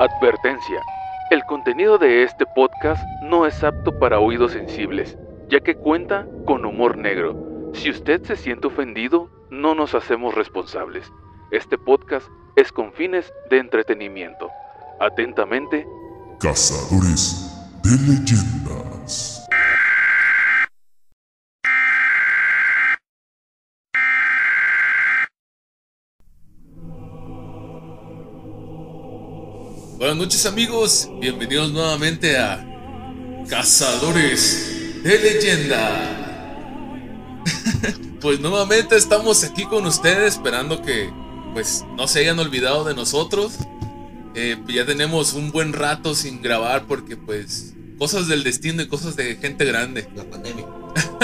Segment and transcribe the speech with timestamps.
[0.00, 0.80] Advertencia.
[1.30, 5.18] El contenido de este podcast no es apto para oídos sensibles,
[5.50, 7.70] ya que cuenta con humor negro.
[7.74, 11.12] Si usted se siente ofendido, no nos hacemos responsables.
[11.50, 12.26] Este podcast
[12.56, 14.48] es con fines de entretenimiento.
[15.00, 15.86] Atentamente,
[16.38, 19.39] Cazadores de leyendas.
[30.10, 32.66] Buenas noches amigos, bienvenidos nuevamente a
[33.48, 36.66] Cazadores de Leyenda.
[38.20, 41.08] pues nuevamente estamos aquí con ustedes esperando que
[41.54, 43.52] pues no se hayan olvidado de nosotros.
[44.34, 49.14] Eh, ya tenemos un buen rato sin grabar porque pues cosas del destino y cosas
[49.14, 50.08] de gente grande.
[50.16, 50.66] La pandemia.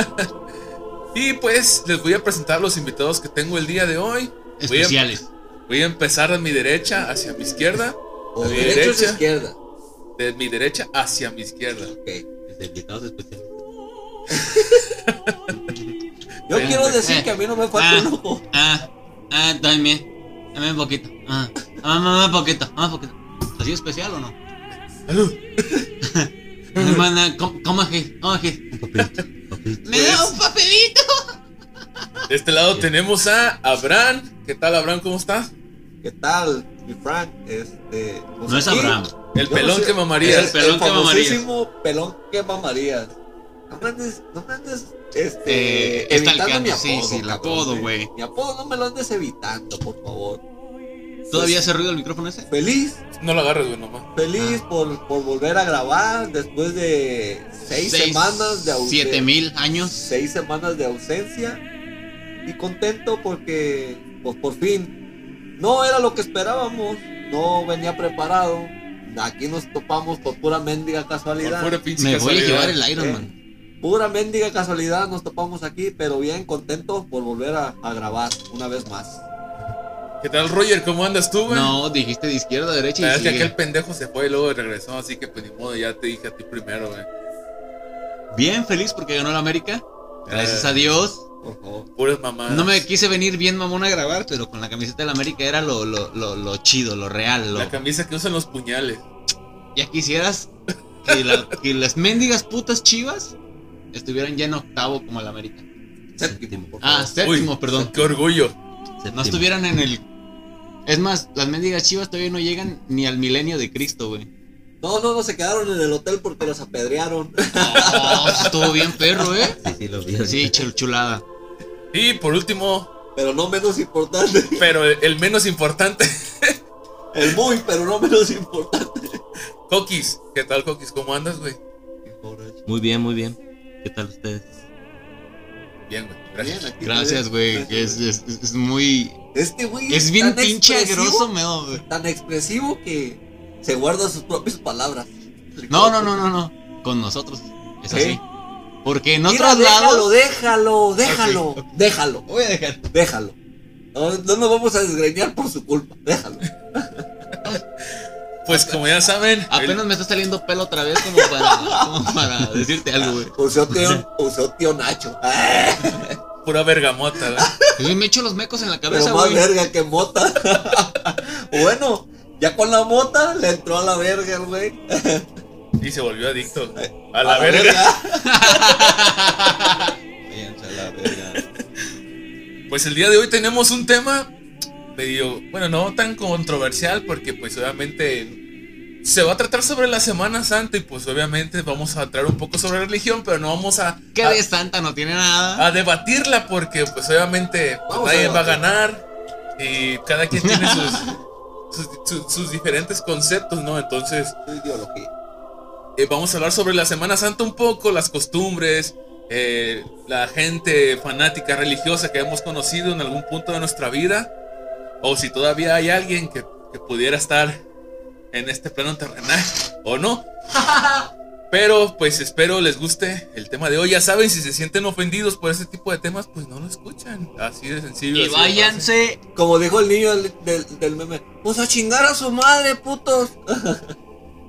[1.17, 4.31] Y pues les voy a presentar los invitados que tengo el día de hoy.
[4.69, 5.27] Voy a- Especiales.
[5.67, 7.93] Voy a empezar de mi derecha hacia mi izquierda.
[8.39, 9.11] O De mi derecha o derecha.
[9.13, 9.55] izquierda.
[10.19, 11.87] De mi derecha hacia mi izquierda.
[11.91, 12.07] Ok.
[12.49, 13.47] Desde invitados especiales.
[16.49, 17.25] Yo quiero decir Eh.
[17.25, 18.03] que a mí no me falta Ah.
[18.07, 18.43] un ojo.
[18.53, 18.89] Ah,
[19.33, 20.07] ah, dame.
[20.55, 21.11] Dame un poquito.
[21.29, 21.49] Ah,
[21.83, 22.67] ah, dame un poquito.
[22.77, 23.15] Dame un poquito.
[23.59, 24.33] ¿Así especial o no?
[26.75, 28.19] Hermana, ¿cómo cómo aquí?
[28.21, 28.71] ¿Cómo aquí?
[29.85, 31.03] Me da un papelito.
[32.29, 34.23] De este lado tenemos a Abraham.
[34.47, 35.01] ¿Qué tal, Abraham?
[35.01, 35.53] ¿Cómo estás?
[36.03, 37.29] ¿Qué tal, mi Frank?
[37.49, 38.23] Este.
[38.39, 39.05] pues No es Abraham.
[39.35, 40.45] El pelón sé- que mamarías.
[40.47, 41.29] el pelón que mamarías.
[41.29, 43.09] famosísimo pelón que mamarías.
[43.71, 45.43] No me andes, no me andes, este,
[46.03, 46.77] Eh, evitando mi apodo.
[47.09, 48.09] sí, el apodo, güey.
[48.17, 50.41] Mi apodo no me lo andes evitando, por favor.
[51.33, 52.43] ¿Todavía hace ruido el micrófono ese?
[52.43, 54.03] Feliz, No lo agarres, güey, nomás.
[54.15, 59.03] feliz por, por volver a grabar después de seis, semanas de ausencia.
[59.03, 59.91] Siete mil años.
[59.91, 61.59] seis semanas de ausencia
[62.47, 65.06] y contento porque pues por fin
[65.57, 66.97] no era lo que esperábamos,
[67.31, 68.67] no venía preparado.
[69.19, 71.63] Aquí nos topamos por pura mendiga Por casualidad.
[71.63, 73.13] pura pinche Me voy a llevar el Iron Eh.
[73.13, 73.33] Man.
[73.81, 78.69] Pura mendiga casualidad nos topamos aquí, pero bien contentos por volver a, a grabar una
[78.69, 79.21] vez más.
[80.23, 80.83] ¿Qué tal, Roger?
[80.83, 81.59] ¿Cómo andas tú, güey?
[81.61, 84.31] No, dijiste de izquierda a derecha Ah, y es que aquel pendejo se fue y
[84.31, 87.03] luego regresó, así que pues ni modo, ya te dije a ti primero, güey.
[88.37, 89.83] Bien feliz porque ganó la América.
[90.27, 90.69] Gracias Eh.
[90.69, 91.26] a Dios.
[91.97, 92.53] Puras mamadas.
[92.57, 95.45] No me quise venir bien mamón a grabar, pero con la camiseta de la América
[95.45, 97.53] era lo, lo, lo, lo chido, lo real.
[97.53, 97.59] Lo...
[97.59, 98.99] La camisa que usan los puñales.
[99.77, 100.49] Ya quisieras
[101.07, 103.37] que, la- que las mendigas putas chivas
[103.93, 105.63] estuvieran ya en octavo como la América.
[106.17, 107.91] Séptimo, por Ah, séptimo, Uy, perdón.
[107.93, 108.51] Qué orgullo.
[109.15, 110.01] No estuvieran en el.
[110.87, 114.27] Es más, las mendigas chivas todavía no llegan ni al milenio de Cristo, güey.
[114.83, 117.33] No, no, no se quedaron en el hotel porque los apedrearon.
[117.55, 119.57] Oh, estuvo bien perro, ¿eh?
[119.65, 120.17] Sí, sí, lo vi.
[120.27, 121.23] Sí, chul- chulada.
[121.97, 124.45] Y por último, pero no menos importante.
[124.59, 126.05] pero el, el menos importante,
[127.15, 129.11] El muy, pero no menos importante.
[129.71, 130.21] Coquis.
[130.35, 130.93] ¿Qué tal, Coquis?
[130.93, 131.57] ¿Cómo andas, güey?
[132.67, 133.37] Muy bien, muy bien.
[133.83, 134.43] ¿Qué tal ustedes?
[135.89, 136.19] Bien, güey.
[136.35, 136.61] Gracias.
[136.61, 137.57] Bien, aquí Gracias, güey.
[137.71, 139.11] Es, es, es muy.
[139.35, 141.89] Este güey Es bien tan pinche expresivo, agroso, me da, güey.
[141.89, 143.19] Tan expresivo que
[143.63, 145.07] se guarda sus propias palabras.
[145.71, 146.83] No, no, no, no, no.
[146.83, 147.41] Con nosotros.
[147.83, 148.01] Es ¿Qué?
[148.01, 148.21] así.
[148.87, 150.11] Porque en Mira, otros déjalo, lados.
[150.13, 152.81] déjalo, déjalo, déjalo, Voy a dejar.
[152.93, 153.35] déjalo.
[153.93, 156.39] No, no nos vamos a desgreñar por su culpa, déjalo.
[158.47, 162.15] Pues como ya saben, el- Apenas me está saliendo pelo otra vez como para, como
[162.15, 163.27] para decirte algo, güey.
[163.39, 165.19] Usó tío, usó tío Nacho.
[166.45, 167.45] pura bergamota, ¿verdad?
[167.81, 169.35] Yo me echo los mecos en la Pero cabeza, más güey.
[169.35, 170.33] verga que mota.
[171.61, 172.07] bueno,
[172.41, 174.79] ya con la mota le entró a la verga, güey.
[175.87, 176.75] Y se volvió adicto.
[177.15, 177.95] A la verga.
[180.31, 181.33] Váyanse a la verga.
[182.69, 184.29] Pues el día de hoy tenemos un tema
[184.97, 190.43] medio, bueno, no tan controversial porque pues obviamente se va a tratar sobre la Semana
[190.43, 194.01] Santa y pues obviamente vamos a tratar un poco sobre religión, pero no vamos a,
[194.17, 195.65] Que a, de santa no tiene nada.
[195.65, 199.07] a debatirla porque pues obviamente pues, a nadie va a ganar
[199.61, 200.91] y cada quien tiene sus,
[201.73, 203.79] sus, sus- sus diferentes conceptos, ¿no?
[203.79, 205.09] Entonces Su ideología.
[205.97, 208.95] Eh, vamos a hablar sobre la Semana Santa un poco, las costumbres,
[209.31, 214.33] eh, la gente fanática religiosa que hemos conocido en algún punto de nuestra vida,
[215.03, 217.61] o si todavía hay alguien que, que pudiera estar
[218.33, 219.41] en este plano terrenal
[219.85, 220.25] o no.
[221.51, 223.91] Pero pues espero les guste el tema de hoy.
[223.91, 227.31] Ya saben, si se sienten ofendidos por este tipo de temas, pues no lo escuchan.
[227.39, 228.27] Así de sencillo.
[228.27, 229.21] Y váyanse.
[229.37, 233.31] Como dijo el niño del, del- del meme, pues a chingar a su madre, putos.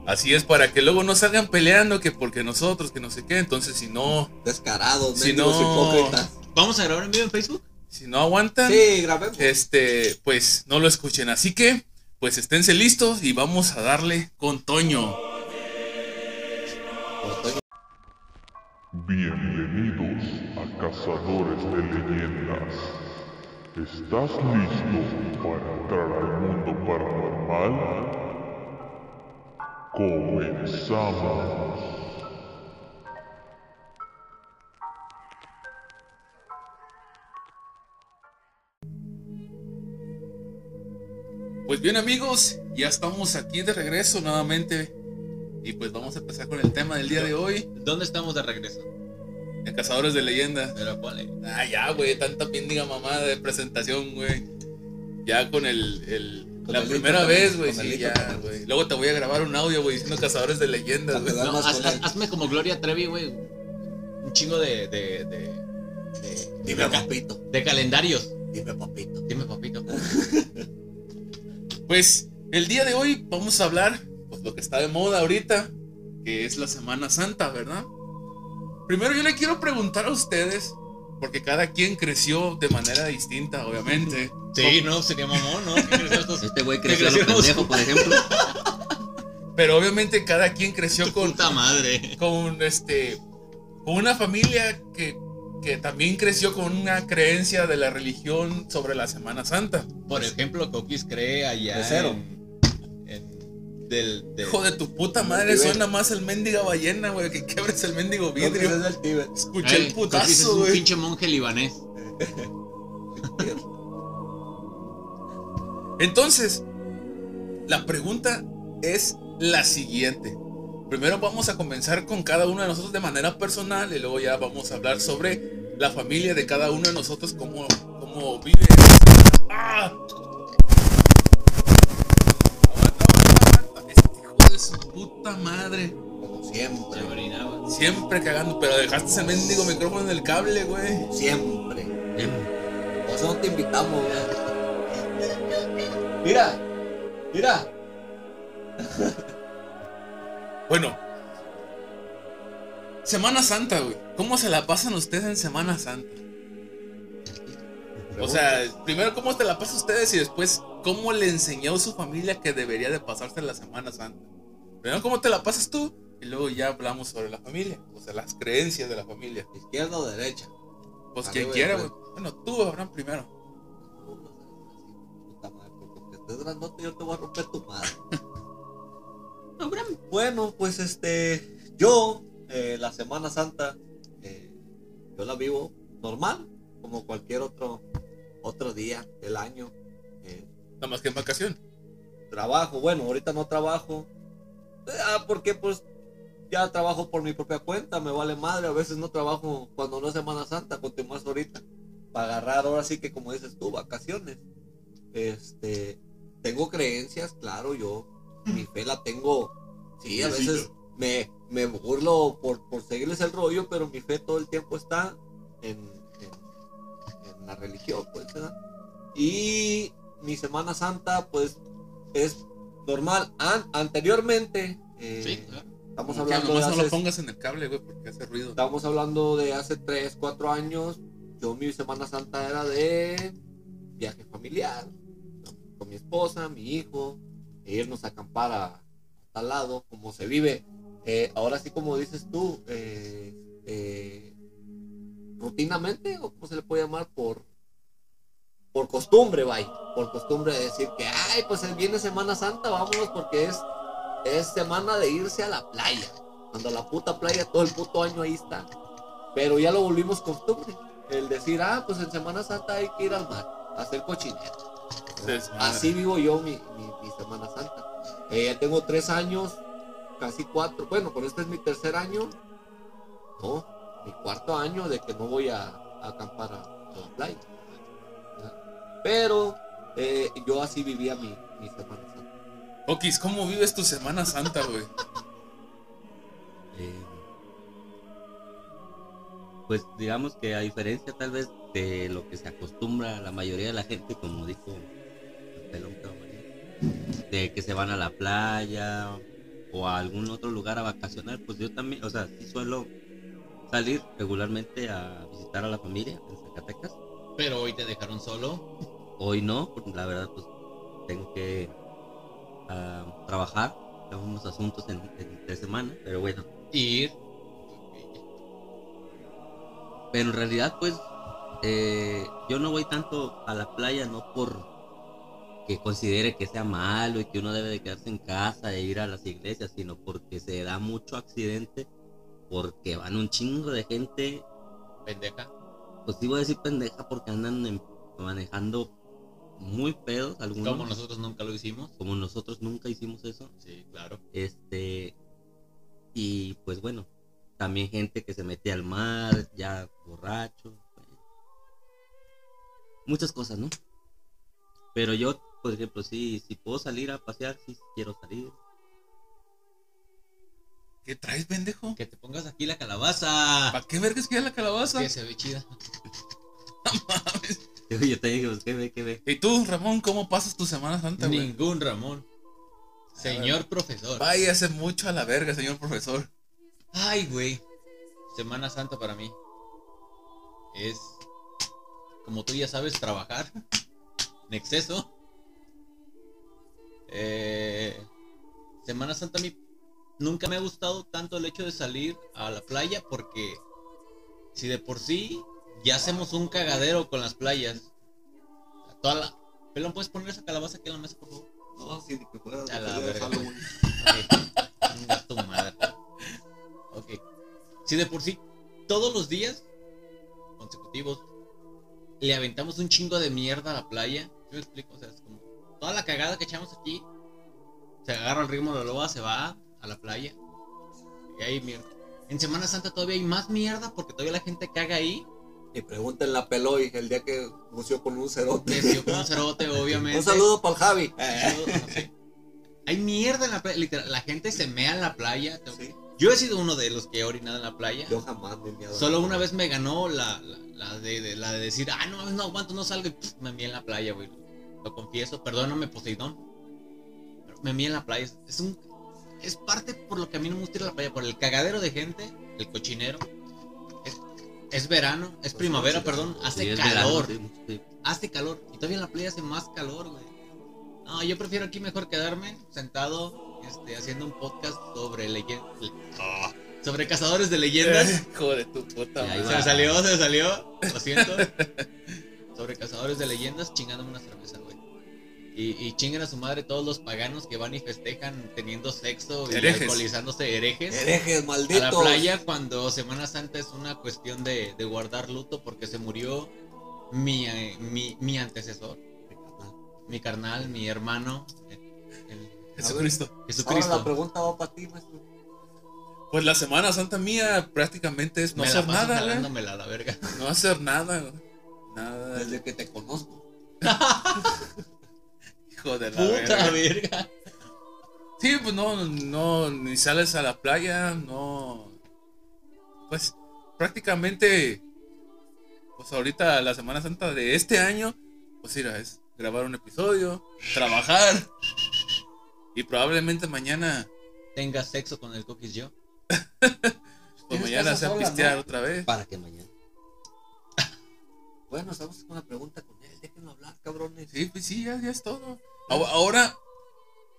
[0.08, 3.40] Así es, para que luego no salgan peleando que porque nosotros, que no sé qué.
[3.40, 5.50] Entonces, si no, Descarados, Si no-
[5.94, 6.32] hipócritas.
[6.56, 7.62] ¿Vamos a grabar en vivo en Facebook?
[7.90, 9.38] si no aguantan, Sí, grabemos.
[9.40, 11.30] este, pues no lo escuchen.
[11.30, 11.86] Así que
[12.20, 15.16] Pues esténse listos y vamos a darle con Toño.
[18.92, 20.24] Bienvenidos
[20.58, 22.74] a Cazadores de Leyendas.
[23.76, 28.27] ¿Estás listo para entrar al mundo paranormal?
[29.98, 31.82] Comenzamos.
[41.66, 44.94] Pues bien amigos, ya estamos aquí de regreso nuevamente.
[45.64, 47.68] Y pues vamos a empezar con el tema del día de hoy.
[47.84, 48.80] ¿Dónde estamos de regreso?
[49.66, 50.72] En Cazadores de Leyendas.
[50.76, 51.28] Pero cuál es?
[51.44, 54.46] Ah, ya, güey, tanta mendiga mamada de presentación, güey.
[55.26, 58.66] Ya con el, el- la primera vez, güey, sí, ya, güey.
[58.66, 61.34] Luego te voy a grabar un audio, güey, diciendo Cazadores de Leyendas, güey.
[61.36, 63.28] No, haz- haz- hazme como Gloria Trevi, güey.
[64.24, 64.88] Un chingo de.
[64.88, 65.26] de.
[65.26, 65.38] de.
[66.22, 67.40] de, Dime, de papito.
[67.52, 68.30] de calendarios.
[68.52, 69.22] Dime, papito.
[69.22, 69.84] Dime, papito.
[71.88, 74.00] Pues el día de hoy vamos a hablar,
[74.30, 75.70] pues lo que está de moda ahorita,
[76.26, 77.86] que es la Semana Santa, ¿verdad?
[78.88, 80.74] Primero yo le quiero preguntar a ustedes,
[81.20, 84.32] porque cada quien creció de manera distinta, obviamente.
[84.54, 85.76] Sí, no, sería mamón, ¿no?
[85.90, 88.16] ¿Qué crees estos- Este güey ¿Qué creció a lo pendejo, por ejemplo.
[89.56, 92.16] Pero obviamente cada quien creció con, Puta madre.
[92.20, 93.18] con este
[93.84, 95.18] con una familia que,
[95.64, 99.86] que también creció con una creencia de la religión sobre la Semana Santa.
[100.08, 101.78] Por ejemplo, Coquis cree allá.
[101.78, 102.10] De cero.
[102.10, 102.37] En,
[103.88, 104.24] del.
[104.36, 107.94] de- Hijo de tu puta madre, suena más el mendigo ballena, güey, que quebres el
[107.94, 108.70] mendigo vidrio.
[108.70, 109.20] es del.
[109.36, 110.74] Escuché Ay, el Coquis es putazo, un güey.
[110.74, 111.74] pinche monje libanés.
[116.00, 116.64] Entonces,
[117.68, 118.44] la pregunta
[118.82, 120.38] es la siguiente.
[120.90, 124.38] Primero vamos a comenzar con cada uno de nosotros de manera personal y luego ya
[124.38, 127.68] vamos a hablar sobre la familia de cada uno de nosotros, cómo,
[128.00, 128.66] cómo vive.
[129.50, 129.92] ¡Ah!
[132.76, 133.92] Aguanta, aguanta, aguanta.
[133.92, 135.92] Este hijo de su puta madre.
[135.92, 137.00] Como siempre.
[137.00, 137.70] Se orinaba.
[137.70, 141.08] Siempre cagando, pero dejaste ese mendigo micrófono en el cable, güey.
[141.12, 141.82] Siempre.
[142.18, 142.32] Em,
[143.06, 144.14] Por eso no te invitamos, güey.
[146.26, 146.60] Mira.
[147.34, 147.72] Mira.
[150.70, 150.98] Bueno.
[153.04, 153.96] Semana Santa, güey.
[154.18, 156.10] ¿Cómo se la pasan ustedes en Semana Santa?
[158.20, 160.14] O sea, primero, ¿cómo te la pasan ustedes?
[160.14, 164.20] Y después, ¿cómo le enseñó su familia que debería de pasarse la Semana Santa?
[164.82, 165.94] Primero, ¿cómo te la pasas tú?
[166.22, 167.80] Y luego ya hablamos sobre la familia.
[167.94, 169.48] O sea, las creencias de la familia.
[169.56, 170.48] Izquierda o derecha.
[171.14, 171.88] Pues quien quiera, güey.
[171.88, 172.02] güey.
[172.14, 173.28] Bueno, tú, Abraham, primero.
[175.26, 177.90] Puta madre, porque estés grandote yo te voy a romper tu madre.
[180.12, 183.76] Bueno, pues este, yo, eh, la Semana Santa,
[184.22, 184.52] eh,
[185.18, 186.48] yo la vivo normal,
[186.82, 187.82] como cualquier otro,
[188.44, 189.72] otro día del año.
[190.24, 191.58] Eh, Nada más que en vacación.
[192.30, 194.06] trabajo, bueno, ahorita no trabajo.
[195.06, 195.84] Ah, porque pues
[196.52, 200.08] ya trabajo por mi propia cuenta, me vale madre, a veces no trabajo cuando no
[200.08, 201.62] es Semana Santa, con más ahorita,
[202.12, 204.38] para agarrar ahora sí que como dices tú, vacaciones.
[205.14, 206.00] Este,
[206.42, 208.08] tengo creencias, claro, yo,
[208.46, 209.52] mi fe la tengo,
[210.02, 214.38] sí, a veces me, me burlo por, por seguirles el rollo, pero mi fe todo
[214.38, 215.18] el tiempo está
[215.62, 215.78] en,
[216.22, 218.56] en, en la religión, pues, ¿verdad?
[219.16, 219.92] Y
[220.22, 221.58] mi Semana Santa, pues,
[222.14, 222.46] es
[222.88, 223.34] normal.
[223.40, 225.68] An- anteriormente, eh, Sí, claro.
[225.90, 228.26] estamos Como hablando de nomás no lo hace, pongas en el cable, güey, porque hace
[228.26, 228.50] ruido.
[228.50, 231.00] estamos hablando de hace 3, 4 años.
[231.40, 233.34] Yo mi Semana Santa era de
[233.98, 234.88] viaje familiar,
[235.78, 237.20] con mi esposa, mi hijo,
[237.66, 238.84] e irnos a acampar a, a
[239.34, 240.66] tal lado, como se vive.
[241.06, 244.34] Eh, ahora sí, como dices tú, eh, eh,
[245.38, 247.44] rutinamente, o como se le puede llamar, por,
[248.78, 253.46] por costumbre, vaya, por costumbre de decir que, ay, pues viene Semana Santa, vámonos porque
[253.46, 253.60] es,
[254.24, 256.08] es semana de irse a la playa.
[256.52, 258.68] Cuando la puta playa todo el puto año ahí está.
[259.34, 260.78] Pero ya lo volvimos costumbre.
[261.10, 264.38] El decir, ah, pues en Semana Santa hay que ir al mar, a hacer cochinero.
[265.26, 265.64] Desmadre.
[265.66, 267.84] Así vivo yo mi, mi- mi Semana Santa.
[268.30, 269.56] Eh, ya tengo tres años,
[270.20, 270.86] casi cuatro.
[270.88, 272.30] Bueno, con este es mi tercer año.
[273.42, 273.66] No,
[274.06, 275.64] mi cuarto año de que no voy a,
[276.04, 277.38] a acampar a, a la playa.
[279.02, 279.62] Pero
[279.96, 282.32] eh, yo así vivía mi, mi Semana Santa.
[282.86, 284.84] Okis, ¿cómo vives tu Semana Santa, güey?
[286.72, 287.24] eh,
[289.66, 293.74] pues digamos que a diferencia tal vez de lo que se acostumbra la mayoría de
[293.74, 294.90] la gente, como dijo
[295.56, 295.98] el pelón
[297.30, 299.22] de que se van a la playa
[299.70, 302.92] o a algún otro lugar a vacacionar, pues yo también, o sea, sí suelo
[303.66, 307.00] salir regularmente a visitar a la familia en Zacatecas.
[307.38, 308.60] Pero hoy te dejaron solo.
[309.20, 310.46] Hoy no, porque la verdad, pues
[311.08, 311.70] tengo que
[312.68, 313.76] a trabajar,
[314.10, 316.44] tengo unos asuntos en, en tres semanas, pero bueno.
[316.74, 317.12] Ir.
[320.12, 321.00] Pero en realidad, pues,
[321.62, 324.66] eh, yo no voy tanto a la playa, no por
[325.68, 329.00] que considere que sea malo y que uno debe de quedarse en casa e ir
[329.00, 331.88] a las iglesias, sino porque se da mucho accidente,
[332.50, 334.44] porque van un chingo de gente,
[335.06, 335.57] Pendeja.
[336.08, 337.82] Pues sí voy a decir pendeja, porque andan en-
[338.18, 338.90] manejando
[339.58, 341.92] muy pedos algunos, Como nosotros nunca lo hicimos.
[341.98, 343.52] como nosotros nunca hicimos eso.
[343.58, 344.18] Sí, claro.
[344.32, 345.14] Este,
[346.14, 347.06] y pues bueno,
[347.58, 350.72] también gente que se mete al mar, ya borracho.
[350.96, 351.18] bueno.
[353.06, 353.70] Muchas cosas, ¿no?
[354.96, 358.50] Pero yo, por ejemplo, sí, si puedo salir a pasear, sí quiero salir.
[361.08, 361.96] ¿Qué traes, pendejo?
[361.96, 363.70] Que te pongas aquí la calabaza.
[363.72, 365.00] ¿Para qué vergas queda la calabaza?
[365.00, 365.66] Que se ve chida.
[367.90, 369.24] Yo, yo te dije, pues, ¿qué ve, qué ve?
[369.26, 371.40] ¿Y tú, Ramón, cómo pasas tu Semana Santa, güey?
[371.40, 372.28] Ningún Ramón.
[373.16, 374.20] Señor profesor.
[374.20, 376.30] Vaya, hace mucho a la verga, señor profesor.
[376.92, 377.62] Ay, güey.
[378.36, 379.32] Semana Santa para mí
[380.76, 380.98] es,
[382.26, 383.50] como tú ya sabes, trabajar
[384.50, 385.10] en exceso.
[387.08, 387.98] Eh,
[388.86, 389.56] Semana Santa a mí
[390.20, 393.56] nunca me ha gustado tanto el hecho de salir a la playa porque
[394.54, 395.42] si de por sí
[395.84, 397.92] ya hacemos un cagadero con las playas.
[399.02, 399.40] Toda la...
[399.74, 401.48] Pelón, ¿puedes poner esa calabaza aquí en la mesa, por favor?
[401.78, 403.30] No, sí, ni que fuera A la verga.
[405.48, 405.76] Madre.
[406.94, 407.12] Ok.
[407.86, 408.40] Si de por sí,
[408.88, 409.64] todos los días
[410.58, 411.20] consecutivos
[412.20, 414.24] le aventamos un chingo de mierda a la playa.
[414.24, 414.96] ¿Sí me explico?
[414.96, 415.40] O sea, es como
[415.80, 417.04] toda la cagada que echamos aquí.
[418.04, 420.34] Se agarra el ritmo de la loba, se va a la playa.
[421.40, 421.86] Y hay mierda.
[422.30, 425.26] En Semana Santa todavía hay más mierda porque todavía la gente caga ahí.
[425.74, 428.82] Y pregúntenle a Peloy el día que buceó con un cerote.
[428.82, 430.18] Dio con un cerote, obviamente.
[430.18, 431.14] Un saludo para el Javi.
[431.94, 432.12] Sí.
[432.88, 433.78] Hay mierda en la playa.
[433.78, 435.62] Literal, la gente se mea en la playa.
[435.78, 435.94] Sí.
[436.18, 438.08] Yo he sido uno de los que he orinado en la playa.
[438.10, 438.94] Yo jamás me he.
[438.94, 442.28] Solo una vez me ganó la, la, la de, de- la de decir, ah, no,
[442.32, 443.08] no aguanto, no salgo.
[443.10, 444.30] Y pff, me mié en la playa, güey.
[444.84, 446.38] Lo confieso, perdóname, Poseidón.
[447.46, 448.28] Pero me mié en la playa.
[448.48, 448.80] Es un.
[449.42, 451.24] Es parte por lo que a mí no me gusta ir a la playa, por
[451.24, 453.20] el cagadero de gente, el cochinero.
[454.06, 454.16] Es,
[454.72, 457.82] es verano, es primavera, perdón, hace Sí, calor, verano, sí, sí.
[458.04, 458.62] hace calor.
[458.74, 460.24] Y todavía en la playa hace más calor, güey.
[461.06, 465.66] No, yo prefiero aquí mejor quedarme sentado, este, haciendo un podcast sobre leyendas.
[466.84, 468.24] sobre cazadores de leyendas.
[468.34, 469.46] Hijo de tu puta madre.
[469.48, 470.80] Se me salió, se me salió.
[470.94, 471.32] Lo siento.
[472.58, 474.76] Sobre cazadores de leyendas, chingándome una cerveza, güey.
[475.60, 479.52] Y, y chinguen a su madre todos los paganos que van y festejan teniendo sexo
[479.52, 479.82] y Herejes.
[479.82, 480.94] alcoholizándose herejes.
[480.96, 485.88] Herejes, A la playa cuando Semana Santa es una cuestión de, de guardar luto porque
[485.88, 486.48] se murió
[487.12, 489.00] mi, eh, mi, mi antecesor,
[490.08, 491.80] mi carnal, mi hermano, el-
[492.30, 493.26] el Jesucristo.
[493.26, 494.04] Ahora la Jesucristo.
[494.04, 495.20] pregunta va para ti, maestro.
[496.32, 499.64] Pues la Semana Santa mía prácticamente es no Me la hacer paso nada, güey.
[499.64, 500.18] la verga.
[500.38, 501.34] No hacer nada, güey.
[501.96, 502.36] Nada.
[502.38, 503.44] Desde que te conozco.
[505.88, 506.72] Hijo de la Puta verga.
[506.72, 507.30] verga.
[508.40, 511.92] Sí, pues no, no, ni sales a la playa, no.
[513.10, 513.36] Pues
[513.78, 514.82] prácticamente,
[515.98, 518.14] pues ahorita la Semana Santa de este año,
[518.62, 521.36] pues mira, es grabar un episodio, trabajar
[522.76, 524.08] y probablemente mañana,
[524.56, 525.92] Tenga sexo con el cookies yo.
[527.48, 528.62] pues mañana sea sola, pistear ¿no?
[528.62, 529.06] otra vez.
[529.06, 529.70] Para que mañana.
[531.70, 533.12] Bueno, estamos con una pregunta con él.
[533.22, 534.30] Déjenlo hablar, cabrones.
[534.32, 535.60] Sí, pues sí, ya, ya es todo.
[535.90, 536.56] Ahora-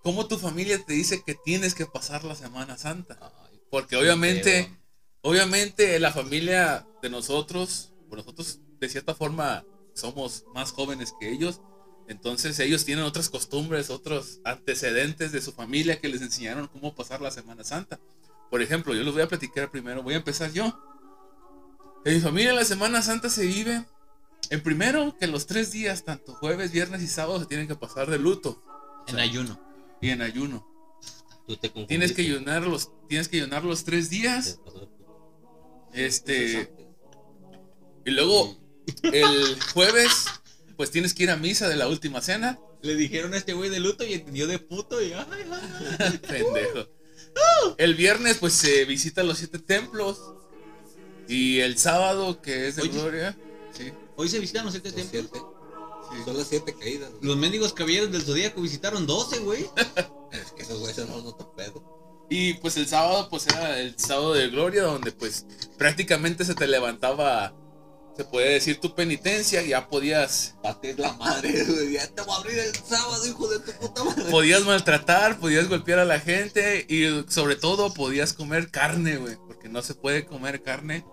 [0.02, 3.18] ¿cómo tu familia te dice que tienes que pasar la Semana Santa?
[3.70, 4.74] Porque obviamente...
[5.20, 11.60] Obviamente la familia de nosotros, pues nosotros de cierta forma somos más jóvenes que ellos,
[12.06, 17.20] entonces ellos tienen otras costumbres, otros antecedentes de su familia que les enseñaron cómo pasar
[17.20, 17.98] la Semana Santa.
[18.48, 20.72] Por ejemplo, yo les voy a platicar primero, voy a empezar yo.
[22.04, 23.84] En mi familia la Semana Santa se vive
[24.50, 28.08] en primero que los tres días, tanto jueves, viernes y sábado, se tienen que pasar
[28.10, 28.62] de luto
[29.06, 29.60] En ayuno.
[30.00, 30.66] y en ayuno.
[31.46, 31.86] Tú te confundiste.
[31.88, 34.60] Tienes que ayunar los, tienes que ayunar los tres días.
[35.92, 36.70] Este,
[38.04, 38.56] y luego
[39.02, 40.26] el jueves,
[40.76, 42.58] pues tienes que ir a misa de la última cena.
[42.82, 45.50] Le dijeron a este güey de luto y entendió de puto y ay, ay,
[45.98, 46.18] ay.
[46.28, 46.88] Pendejo.
[47.76, 50.34] El viernes, pues se visita los siete templos.
[51.28, 52.90] Y el sábado, que es de Oye.
[52.92, 53.36] gloria.
[53.72, 55.30] Sí, Hoy se visitan los siete Los templos.
[55.32, 55.46] siete.
[56.12, 56.24] sí.
[56.24, 57.10] Son las siete caídas.
[57.22, 59.66] Los mendigos caballeros del zodíaco visitaron 12, güey.
[60.32, 62.26] Es que esos güeyes no te pedo.
[62.28, 65.46] Y pues el sábado, pues era el sábado de gloria, donde pues
[65.78, 67.54] prácticamente se te levantaba
[68.18, 71.92] se puede decir tu penitencia, ya podías, Partir la madre, güey.
[71.92, 74.24] Ya te voy a abrir el sábado, hijo de tu puta madre.
[74.24, 79.68] podías maltratar, podías golpear a la gente y sobre todo podías comer carne, güey, porque
[79.68, 81.04] no se puede comer carne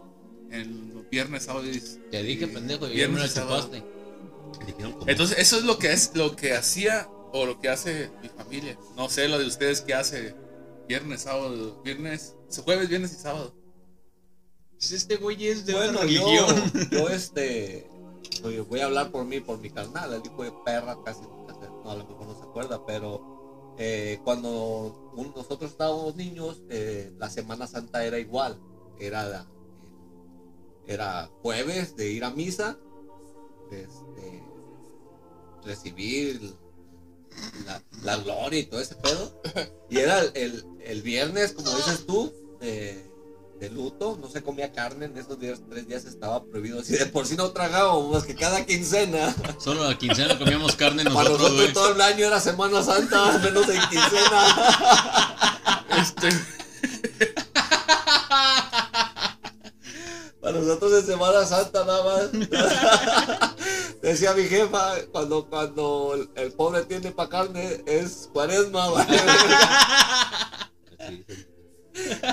[0.49, 1.79] los viernes, sábado y
[2.11, 3.69] Te dije, pendejo, y Viernes me y lo sábado.
[5.07, 8.77] Entonces, eso es lo que es lo que hacía o lo que hace mi familia.
[8.95, 10.33] No sé lo de ustedes que hace
[10.87, 13.53] viernes, sábado, viernes, jueves, viernes y sábado.
[14.77, 16.89] Pues Este güey es de Bueno, una yo, religión.
[16.91, 17.89] yo este,
[18.43, 21.53] oye, voy a hablar por mí, por mi carnal, el hijo de perra, casi nunca
[21.55, 26.61] se- no, a lo mejor no se acuerda, pero eh, cuando un- nosotros estábamos niños,
[26.69, 28.57] eh, la Semana Santa era igual,
[28.99, 29.45] era,
[30.87, 32.77] era jueves de ir a misa,
[33.71, 34.43] este,
[35.63, 36.53] recibir
[37.65, 39.41] la, la gloria y todo ese pedo,
[39.89, 43.09] y era el, el- viernes, como dices tú, eh,
[43.59, 46.83] de luto, no se comía carne en esos días, tres días estaba prohibido.
[46.83, 51.15] Si de por sí no tragábamos, que cada quincena, Solo la quincena comíamos carne para
[51.15, 51.73] nosotros, nosotros güey.
[51.73, 55.71] todo el año era Semana Santa, menos en quincena.
[56.01, 56.27] Este,
[60.45, 62.31] Para nosotros en Semana Santa nada más.
[64.03, 69.07] Decía mi jefa, cuando, cuando el, pobre tiene para carne, es cuaresma,
[71.09, 71.25] sí.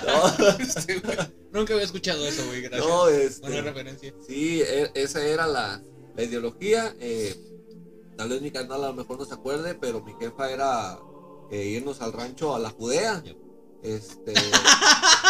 [0.05, 1.29] No.
[1.53, 2.61] Nunca había escuchado eso, güey.
[2.61, 2.87] Gracias.
[2.87, 4.13] no, este, Buena referencia.
[4.29, 5.83] Sí, e- esa era la,
[6.15, 6.95] la ideología.
[7.01, 7.35] eh,
[8.19, 10.99] tal vez mi carnal a lo mejor no se acuerde, pero mi jefa era
[11.51, 13.23] eh, irnos al rancho a la Judea.
[13.25, 13.37] Yep.
[13.83, 14.35] Este.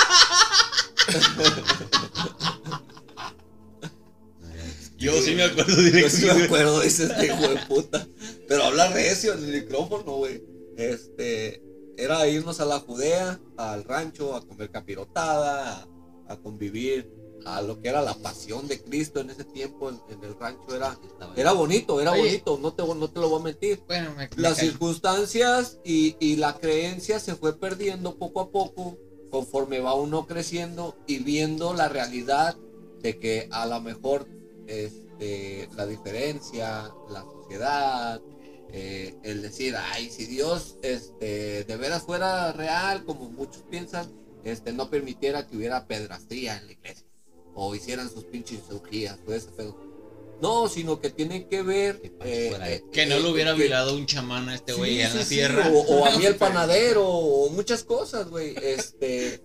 [4.99, 6.17] Yo sí me acuerdo Yo directo.
[6.17, 8.07] sí me acuerdo de ese este hijo de puta.
[8.49, 10.43] Pero habla recio en el micrófono, güey.
[10.77, 11.63] Este.
[11.97, 15.87] Era irnos a la Judea, al rancho, a comer capirotada,
[16.29, 17.13] a, a convivir,
[17.45, 20.75] a lo que era la pasión de Cristo en ese tiempo en, en el rancho.
[20.75, 20.99] Era,
[21.37, 22.23] era bonito, era Oye.
[22.23, 23.83] bonito, no te, no te lo voy a mentir.
[23.87, 28.97] Bueno, me, Las circunstancias y, y la creencia se fue perdiendo poco a poco
[29.33, 32.55] conforme va uno creciendo y viendo la realidad
[33.01, 34.29] de que a lo mejor
[34.67, 38.21] este, la diferencia, la sociedad,
[38.69, 44.07] eh, el decir, ay, si Dios este, de veras fuera real, como muchos piensan,
[44.45, 47.07] este, no permitiera que hubiera pedrastría en la iglesia
[47.55, 49.92] o hicieran sus pinches cirugías o ese pedo.
[50.41, 53.95] No, sino que tienen que ver Que eh, Que no eh, lo hubiera que- violado
[53.95, 55.69] un chamán a este güey Sí, en sí, la tierra.
[55.73, 58.55] O, o a mí el panadero, o muchas cosas, güey.
[58.61, 59.43] Este,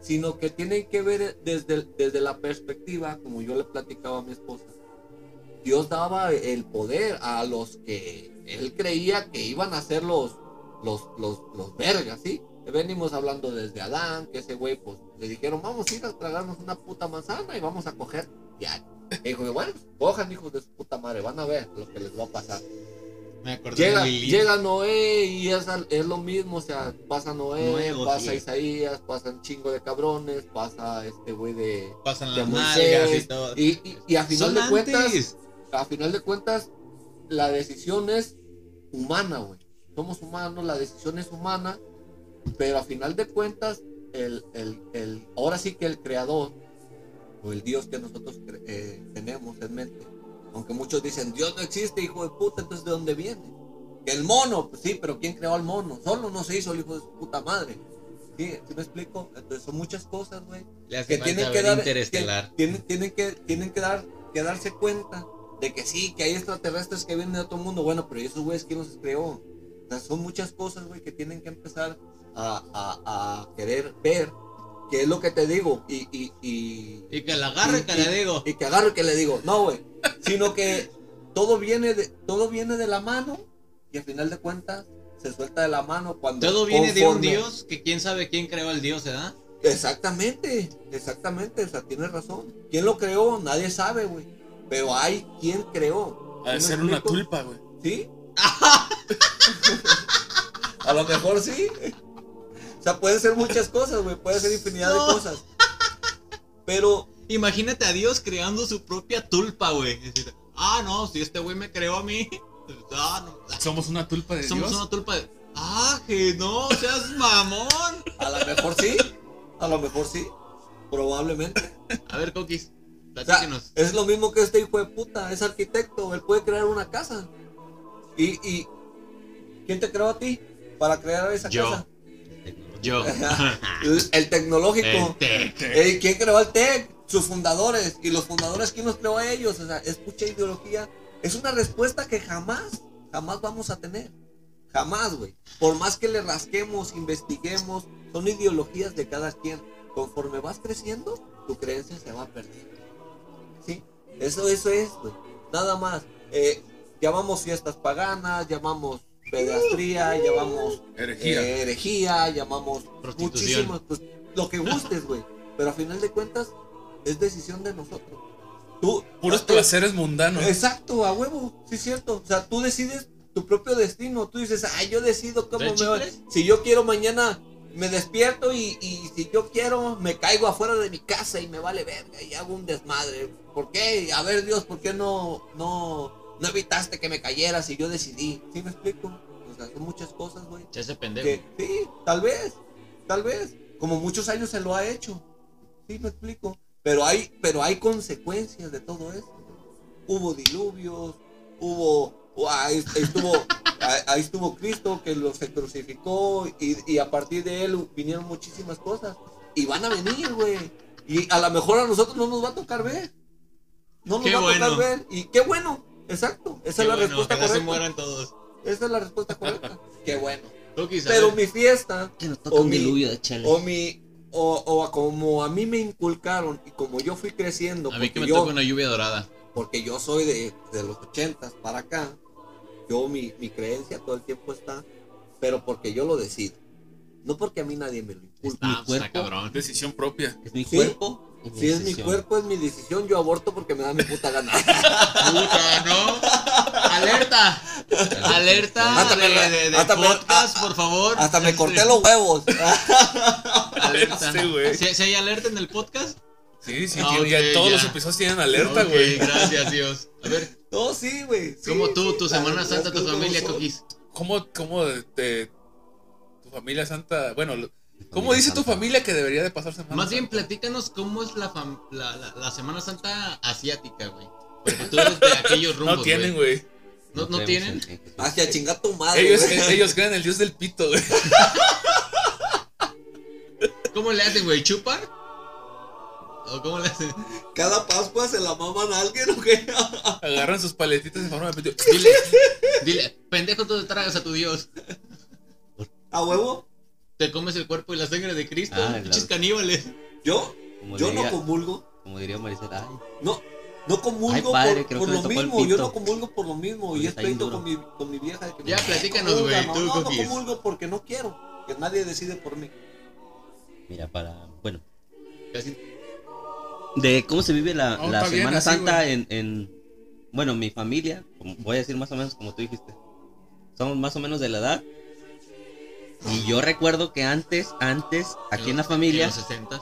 [0.00, 4.32] sino que tienen que ver desde, desde la perspectiva, como yo le platicaba a mi
[4.32, 4.64] esposa.
[5.62, 10.36] Dios daba el poder a los que él creía que iban a ser los,
[10.82, 12.40] los, los, los vergas, ¿sí?
[12.72, 16.58] Venimos hablando desde Adán, que ese güey, pues, le dijeron, vamos a ir a tragarnos
[16.60, 18.86] una puta manzana y vamos a coger diario.
[19.24, 22.18] Y dijo, bueno, cojan hijos de su puta madre, van a ver lo que les
[22.18, 22.60] va a pasar.
[23.42, 27.70] Me acordé Llega, de llega Noé y es, es lo mismo, o sea, pasa Noé,
[27.70, 28.36] Nuevo, pasa sí.
[28.36, 33.26] Isaías, pasa un chingo de cabrones, pasa este güey de, Pasan de las Moisés, y
[33.26, 33.54] todo.
[33.56, 35.36] y, y, y a final de cuentas,
[35.72, 36.70] a final de cuentas,
[37.30, 38.36] la decisión es
[38.92, 39.58] humana, güey.
[39.96, 41.78] Somos humanos, la decisión es humana,
[42.58, 46.52] pero a final de cuentas, el, el, el, ahora sí que el creador,
[47.42, 50.06] o el Dios que nosotros eh, tenemos en mente,
[50.54, 53.42] aunque muchos dicen, Dios no existe, hijo de puta, entonces ¿de dónde viene?
[54.04, 55.98] Que el mono, pues sí, pero ¿quién creó al mono?
[56.02, 57.78] Solo no se hizo el hijo de su puta madre.
[58.38, 58.52] ¿Sí?
[58.66, 59.30] ¿Sí me explico?
[59.36, 60.64] Entonces son muchas cosas, güey
[61.06, 62.50] que tienen que dar interestelar.
[62.50, 65.26] que tienen, tienen que tienen que dar que darse cuenta
[65.60, 68.42] de que sí que hay extraterrestres que vienen de otro mundo bueno pero ¿y esos
[68.42, 69.42] güeyes quién los creó o
[69.90, 71.98] sea, son muchas cosas güey que tienen que empezar
[72.34, 74.32] a, a- a querer ver
[74.90, 77.92] qué es lo que te digo y y, y, Y que la agarre, y- que
[77.92, 78.42] y- le digo.
[78.46, 79.84] y que agarro y que le digo no güey
[80.26, 80.90] sino que
[81.34, 83.38] todo viene de todo viene de la mano
[83.92, 84.86] y al final de cuentas
[85.22, 88.46] se suelta de la mano cuando Todo viene de un Dios que quién sabe quién
[88.46, 89.34] creó al Dios, ¿verdad?
[89.62, 92.46] Exactamente, exactamente, o sea, tienes razón.
[92.70, 93.38] ¿Quién lo creó?
[93.38, 94.24] Nadie sabe, güey.
[94.70, 96.42] Pero hay quien creó.
[96.46, 97.58] Ha de ¿Sí me ser una tulpa, güey.
[97.82, 98.08] ¿Sí?
[100.86, 101.68] A lo mejor sí.
[102.80, 104.16] O sea, pueden ser muchas cosas, güey.
[104.16, 105.06] Puede ser infinidad No.
[105.06, 105.44] de cosas.
[106.66, 109.92] Pero, Imagínate a Dios creando su propia tulpa, güey.
[110.04, 112.28] Es decir, ah, no, si este güey me creó a mí.
[112.92, 113.58] Ah, no.
[113.58, 114.80] Somos una tulpa de Somos Dios.
[114.80, 115.28] una tulpa de.
[115.56, 117.68] Ah, que no, seas mamón.
[118.18, 118.96] a lo mejor sí.
[119.58, 120.24] A lo mejor sí.
[120.88, 121.72] Probablemente.
[122.10, 122.70] A ver, Coquis,
[123.16, 125.32] O sea, es lo mismo que este hijo de puta.
[125.32, 126.14] Es arquitecto.
[126.14, 127.28] Él puede crear una casa.
[128.16, 128.66] Y, y
[129.66, 130.38] ¿quién te creó a ti
[130.78, 131.68] para crear esa Yo.
[131.70, 131.86] casa?
[132.82, 133.04] Yo.
[134.12, 135.16] el, tecnológico.
[135.20, 135.62] El tec.
[135.62, 137.00] Ey, ¿Quién creó el TEC?
[137.10, 139.58] sus fundadores y los fundadores, ¿quién los creó a ellos?
[139.58, 140.88] O sea, es mucha ideología.
[141.22, 144.12] Es una respuesta que jamás, jamás vamos a tener.
[144.72, 145.34] Jamás, güey.
[145.58, 149.60] Por más que le rasquemos, investiguemos, son ideologías de cada quien.
[149.92, 151.16] Conforme vas creciendo,
[151.48, 152.80] tu creencia se va perdiendo.
[153.66, 153.82] ¿Sí?
[154.20, 155.12] Eso, eso es, güey.
[155.52, 156.02] Nada más.
[156.30, 156.62] Eh,
[157.00, 161.40] llamamos fiestas paganas, llamamos pedastría, llamamos Herejía.
[161.42, 162.84] eh, herejía, llamamos
[163.18, 164.00] muchísimos, pues,
[164.34, 165.24] lo que gustes, güey.
[165.56, 166.48] Pero a final de cuentas,
[167.04, 168.18] es decisión de nosotros.
[168.80, 170.42] Tú, Puros tú- placeres mundanos.
[170.44, 172.22] Exacto, a huevo, sí es cierto.
[172.24, 174.28] O sea, tú decides tu propio destino.
[174.28, 176.00] Tú dices, ay, yo decido cómo ¿De me va.
[176.30, 177.38] Si yo quiero mañana
[177.74, 181.58] me despierto y, y si yo quiero me caigo afuera de mi casa y me
[181.60, 183.28] vale verga y hago un desmadre.
[183.54, 184.10] ¿Por qué?
[184.14, 188.42] A ver, Dios, ¿por qué no, no, no evitaste que me cayera si yo decidí?
[188.52, 189.08] ¿Sí me explico?
[189.50, 190.66] O sea, son muchas cosas, güey.
[190.70, 191.26] Se hace pendejo.
[191.26, 192.54] Que, sí, tal vez,
[193.06, 193.54] tal vez.
[193.78, 195.22] Como muchos años se lo ha hecho.
[195.88, 196.56] Sí, me explico.
[196.82, 199.32] Pero hay, pero hay consecuencias de todo eso.
[200.06, 201.14] Hubo diluvios,
[201.60, 202.14] hubo,
[202.48, 203.32] ahí estuvo,
[203.80, 208.24] ahí- ahí estuvo Cristo que lo se crucificó y, y a partir de él vinieron
[208.26, 209.16] muchísimas cosas.
[209.54, 210.58] Y van a venir, güey.
[211.06, 213.12] Y a lo mejor a nosotros no nos va a tocar ver.
[214.04, 214.76] No nos Qué va a tocar bueno.
[214.76, 215.06] ver.
[215.10, 216.60] Y qué bueno, exacto.
[216.64, 217.64] Esa Qué es la bueno, respuesta se correcta.
[217.64, 218.34] mueran todos.
[218.64, 219.78] Esa es la respuesta correcta.
[220.04, 220.42] qué bueno.
[220.76, 221.36] Pero ver.
[221.36, 223.46] mi fiesta Que nos toca O un mi- diluvio de chale.
[223.46, 227.92] o mi o, o a como a mí me inculcaron y como yo fui creciendo
[227.92, 229.28] A mí que porque me yo, toca una lluvia dorada.
[229.54, 232.08] porque yo soy de, de los ochentas para acá
[232.88, 234.84] yo mi, mi creencia todo el tiempo está
[235.40, 236.54] pero porque yo lo decido
[237.24, 239.30] no porque a mí nadie me lo inculca Ah, pues, está cuerpo.
[239.30, 239.52] cabrón.
[239.52, 240.40] Decisión propia.
[240.44, 240.76] Es mi ¿Sí?
[240.76, 241.29] cuerpo.
[241.44, 244.30] Mi si es mi cuerpo es mi decisión yo aborto porque me da mi puta
[244.30, 246.20] gana Puta, ¿no?
[246.90, 247.62] Alerta.
[248.34, 251.16] Alerta Hasta de, me- de- de hasta me- podcast, por favor.
[251.18, 252.44] hasta me corté los huevos
[253.80, 254.32] Alerta.
[254.32, 254.38] Sí.
[254.74, 256.18] ¿Si, si hay alerta en el podcast?
[256.60, 257.72] Sí, sí, Ah, ya ok, todos ya.
[257.76, 259.16] los episodios tienen alerta, güey.
[259.16, 260.08] gracias, Dios.
[260.22, 263.42] A ver, no sí güey sí, ¿cómo tú, tu Semana Santa, tu como familia.
[263.44, 263.84] Cookies?
[264.12, 265.50] ¿Cómo, cómo de, de-
[266.42, 267.56] tu familia santa, bueno,
[268.10, 269.96] ¿cómo dice tu familia que debería de pasar semana?
[269.96, 270.36] Más bien, Santa?
[270.38, 274.28] platícanos cómo es la, fam- la, la, la Semana Santa asiática, güey.
[274.64, 276.64] Porque tú eres de aquellos rumbos, No tienen, güey.
[277.14, 277.80] ¿No, no tienen?
[278.18, 279.58] hacia chingar tu madre Ellos, güey.
[279.58, 281.02] eh, ellos creen en el dios del pito, güey.
[283.94, 284.62] ¿Cómo le hacen, güey?
[284.62, 285.00] ¿Chupan?
[286.52, 287.10] ¿O cómo le hacen?
[287.54, 289.66] cada pascua se la maman a alguien o qué
[290.22, 291.84] Agarran sus paletitas en forma de pito.
[291.92, 292.10] Dile,
[292.84, 294.68] dile, pendejo, tú te tragas a tu Dios.
[296.10, 296.68] a huevo
[297.20, 298.76] Te comes el cuerpo y la sangre de Cristo.
[298.78, 299.28] Ah, pinches claro.
[299.28, 299.90] caníbales.
[300.24, 303.42] yo Como yo diría, no comulgo como diría Maricela, ay, No,
[303.86, 307.12] no comulgo Ay, padre, por, lo mismo, yo no comulgo por lo mismo y es
[307.12, 310.62] pleito con mi, con mi vieja de que Ya, me- platícanos, güey, no, no, comulgo
[310.62, 312.70] porque no quiero, que nadie decide por mí.
[313.90, 314.80] mira, para, bueno,
[315.52, 315.76] Casi-
[316.96, 319.70] de cómo se vive la, la Semana así, Santa en, en,
[320.32, 321.22] bueno, mi familia,
[321.58, 322.94] voy a decir más o menos como tú dijiste,
[323.76, 324.82] somos más o menos de la edad.
[326.26, 329.80] Y yo recuerdo que antes, antes, aquí en la familia, En los 60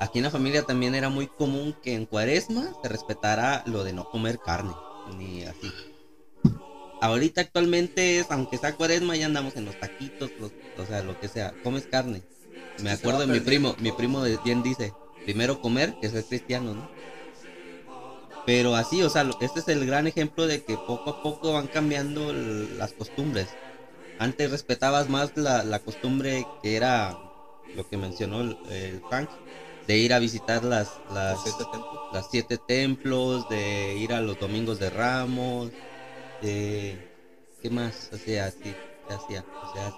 [0.00, 3.92] aquí en la familia también era muy común que en cuaresma se respetara lo de
[3.92, 4.74] no comer carne,
[5.16, 5.68] ni así.
[7.00, 11.18] Ahorita actualmente es, aunque sea cuaresma, ya andamos en los taquitos, los- o sea, lo
[11.18, 12.22] que sea, comes carne.
[12.82, 14.92] Me acuerdo de mi primo, mi primo de- bien dice,
[15.24, 16.88] primero comer que ser cristiano, ¿no?
[18.44, 21.68] Pero así, o sea, este es el gran ejemplo de que poco a poco van
[21.68, 23.58] cambiando las costumbres.
[24.18, 27.16] Antes respetabas más la, la costumbre que era
[27.76, 29.28] lo que mencionó el, el Frank,
[29.86, 32.00] de ir a visitar las, las, siete templos.
[32.12, 35.70] las siete templos, de ir a los domingos de Ramos,
[36.42, 37.06] de...
[37.62, 38.74] ¿Qué más hacía así?
[39.08, 39.96] Se hacía, se hace.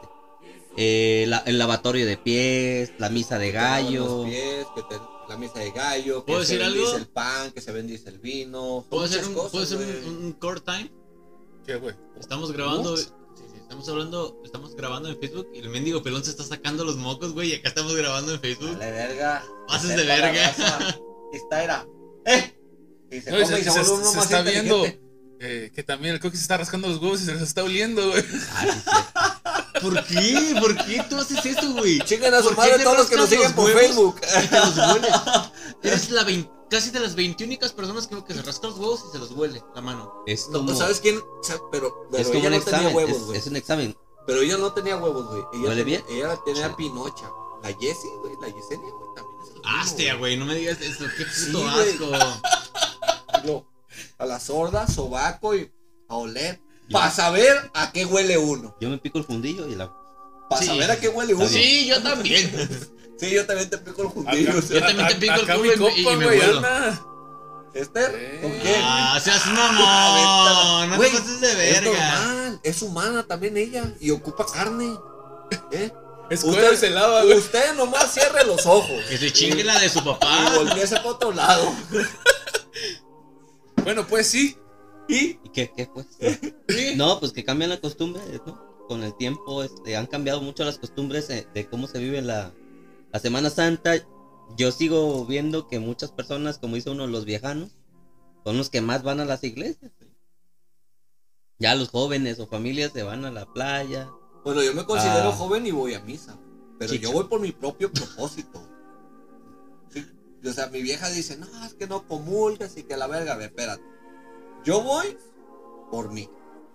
[0.77, 4.25] Eh, la- el lavatorio de pies, la misa de Que te lavan gallo.
[4.25, 6.97] pies, que te- la misa de gallo, que ¿Puedo se decir bendice algo?
[6.99, 8.85] el pan, que se bendice el vino.
[8.89, 10.09] ¿Puedo hacer, un, cosas, ¿puedo hacer güey.
[10.09, 10.91] un, un core time?
[11.67, 11.95] ¿Qué, güey?
[12.19, 12.97] Estamos grabando.
[13.71, 14.43] Estamos hablando.
[14.45, 17.51] Estamos grabando en Facebook y el mendigo pelón se está sacando los mocos, güey.
[17.51, 18.73] Y acá estamos grabando en Facebook.
[18.77, 19.45] Vale, verga.
[19.69, 20.55] Pases de verga.
[21.33, 21.87] Esta era.
[22.27, 22.53] ¡Eh!
[23.13, 24.85] Y se No, y se, se uno se más está viendo
[25.39, 28.11] eh, que también el coque se está rascando los huevos y se los está oliendo,
[28.11, 28.25] güey.
[29.15, 29.71] Ah.
[29.81, 30.57] ¿Por qué?
[30.61, 32.01] ¿Por qué tú haces eso, güey?
[32.01, 34.21] Chingan a su ¿Por qué madre todos los que nos siguen por Facebook.
[34.45, 35.11] Y te los hueles.
[35.85, 38.79] Eres la vein- casi de las 20 únicas personas que veo que se rascan los
[38.79, 40.23] huevos y se los huele la mano.
[40.27, 41.19] Es No, como, ¿Sabes quién?
[41.19, 42.97] O sea, pero pero es como ella un no tenía examen.
[42.97, 43.39] huevos, güey.
[43.39, 43.97] es, un examen.
[44.27, 45.43] Pero ella no tenía huevos, güey.
[45.55, 46.19] Ella, ¿Huele tenía- bien?
[46.19, 46.75] ella tenía Sí.
[46.77, 47.31] pinocha.
[47.63, 48.35] La Jessie, güey.
[48.41, 49.15] La Yesenia, güey.
[49.17, 51.05] También es Hostia, güey, no me digas eso.
[51.17, 53.65] Qué puto asco.
[54.19, 55.71] A la sorda, sobaco y
[56.09, 56.61] a oler.
[56.91, 58.75] Para saber a qué huele uno.
[58.81, 59.93] Yo me pico el fundillo y la.
[60.49, 60.67] Para Sí.
[60.69, 61.47] saber a qué huele uno.
[61.49, 62.51] Sí, yo también.
[63.21, 64.59] Sí, yo también te pico el Acá- juntillo.
[64.59, 66.63] o sea, Yo también te pico el culo y me- y me vuelo.
[67.75, 68.11] ¿Esther?
[68.35, 68.43] Sí.
[68.43, 68.81] ¿Con quién?
[68.83, 70.89] Ah, seas mamón.
[70.91, 72.15] No te Güey, pases de Es verga.
[72.19, 74.97] normal, es humana también ella y ocupa carne.
[75.71, 75.91] ¿Eh?
[76.77, 77.39] Se lava, güey.
[77.39, 80.53] usted nomás cierre los ojos Que se chingue la de su y papá.
[80.57, 81.73] volteese para otro lado.
[83.83, 84.57] Bueno, pues sí.
[85.09, 86.07] Y ¿Y qué, qué pues?
[86.97, 88.63] No, pues que cambian la costumbre, ¿no?
[88.89, 92.53] Con el tiempo este, han cambiado mucho las costumbres de, de cómo se vive la,
[93.13, 93.95] la Semana Santa.
[94.57, 97.71] Yo sigo viendo que muchas personas, como dice uno, los viejanos,
[98.45, 99.93] son los que más van a las iglesias.
[101.59, 104.11] Ya los jóvenes o familias se van a la playa.
[104.45, 105.33] bueno, yo me considero Ah.
[105.37, 106.39] joven y voy a misa.
[106.79, 108.67] Pero yo voy por mi propio propósito.
[109.93, 110.07] Sí,
[110.49, 113.45] O sea, mi vieja dice, no, es que no comulgas y que la verga, ve,
[113.47, 113.85] espérate.
[114.65, 115.19] Yo voy
[115.91, 116.29] por mí.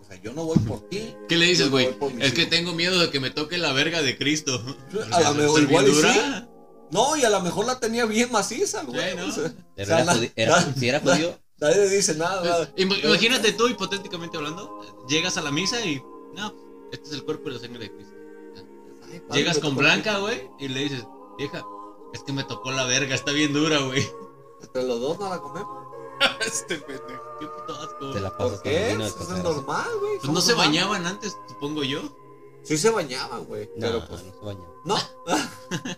[0.06, 1.15] O sea, yo no voy por ti.
[1.28, 1.89] ¿Qué le dices, güey?
[2.20, 2.50] Es que hijos.
[2.52, 4.54] tengo miedo de que me toque la verga de Cristo.
[5.12, 6.08] A lo mejor ¿Está igual y sí.
[6.91, 9.02] No, y a lo mejor la tenía bien maciza, güey.
[9.12, 9.26] Sí, ¿no?
[9.26, 12.68] o sea, Pero o sea, era na- na- si era na- judío, Nadie dice nada.
[12.76, 16.02] Pues, Im- Imagínate tú, hipotéticamente hablando, llegas a la misa y.
[16.36, 16.54] No,
[16.91, 18.13] este es el cuerpo y la sangre de Cristo.
[19.12, 21.04] Ay, padre, Llegas con Blanca, güey, y le dices,
[21.39, 21.63] vieja,
[22.13, 24.06] es que me tocó la verga, está bien dura, güey.
[24.62, 25.85] Entre los dos no la comemos.
[26.45, 27.38] Este pendejo.
[27.39, 28.12] Qué puto asco.
[28.12, 28.91] te la pasas ¿Por qué?
[28.91, 30.19] Eso es normal, güey.
[30.19, 30.71] Pues no se humanos.
[30.73, 32.01] bañaban antes, supongo yo.
[32.63, 33.69] Sí se bañaban, güey.
[33.75, 34.23] No, pero pues.
[34.23, 34.65] no se baña.
[34.86, 34.97] No.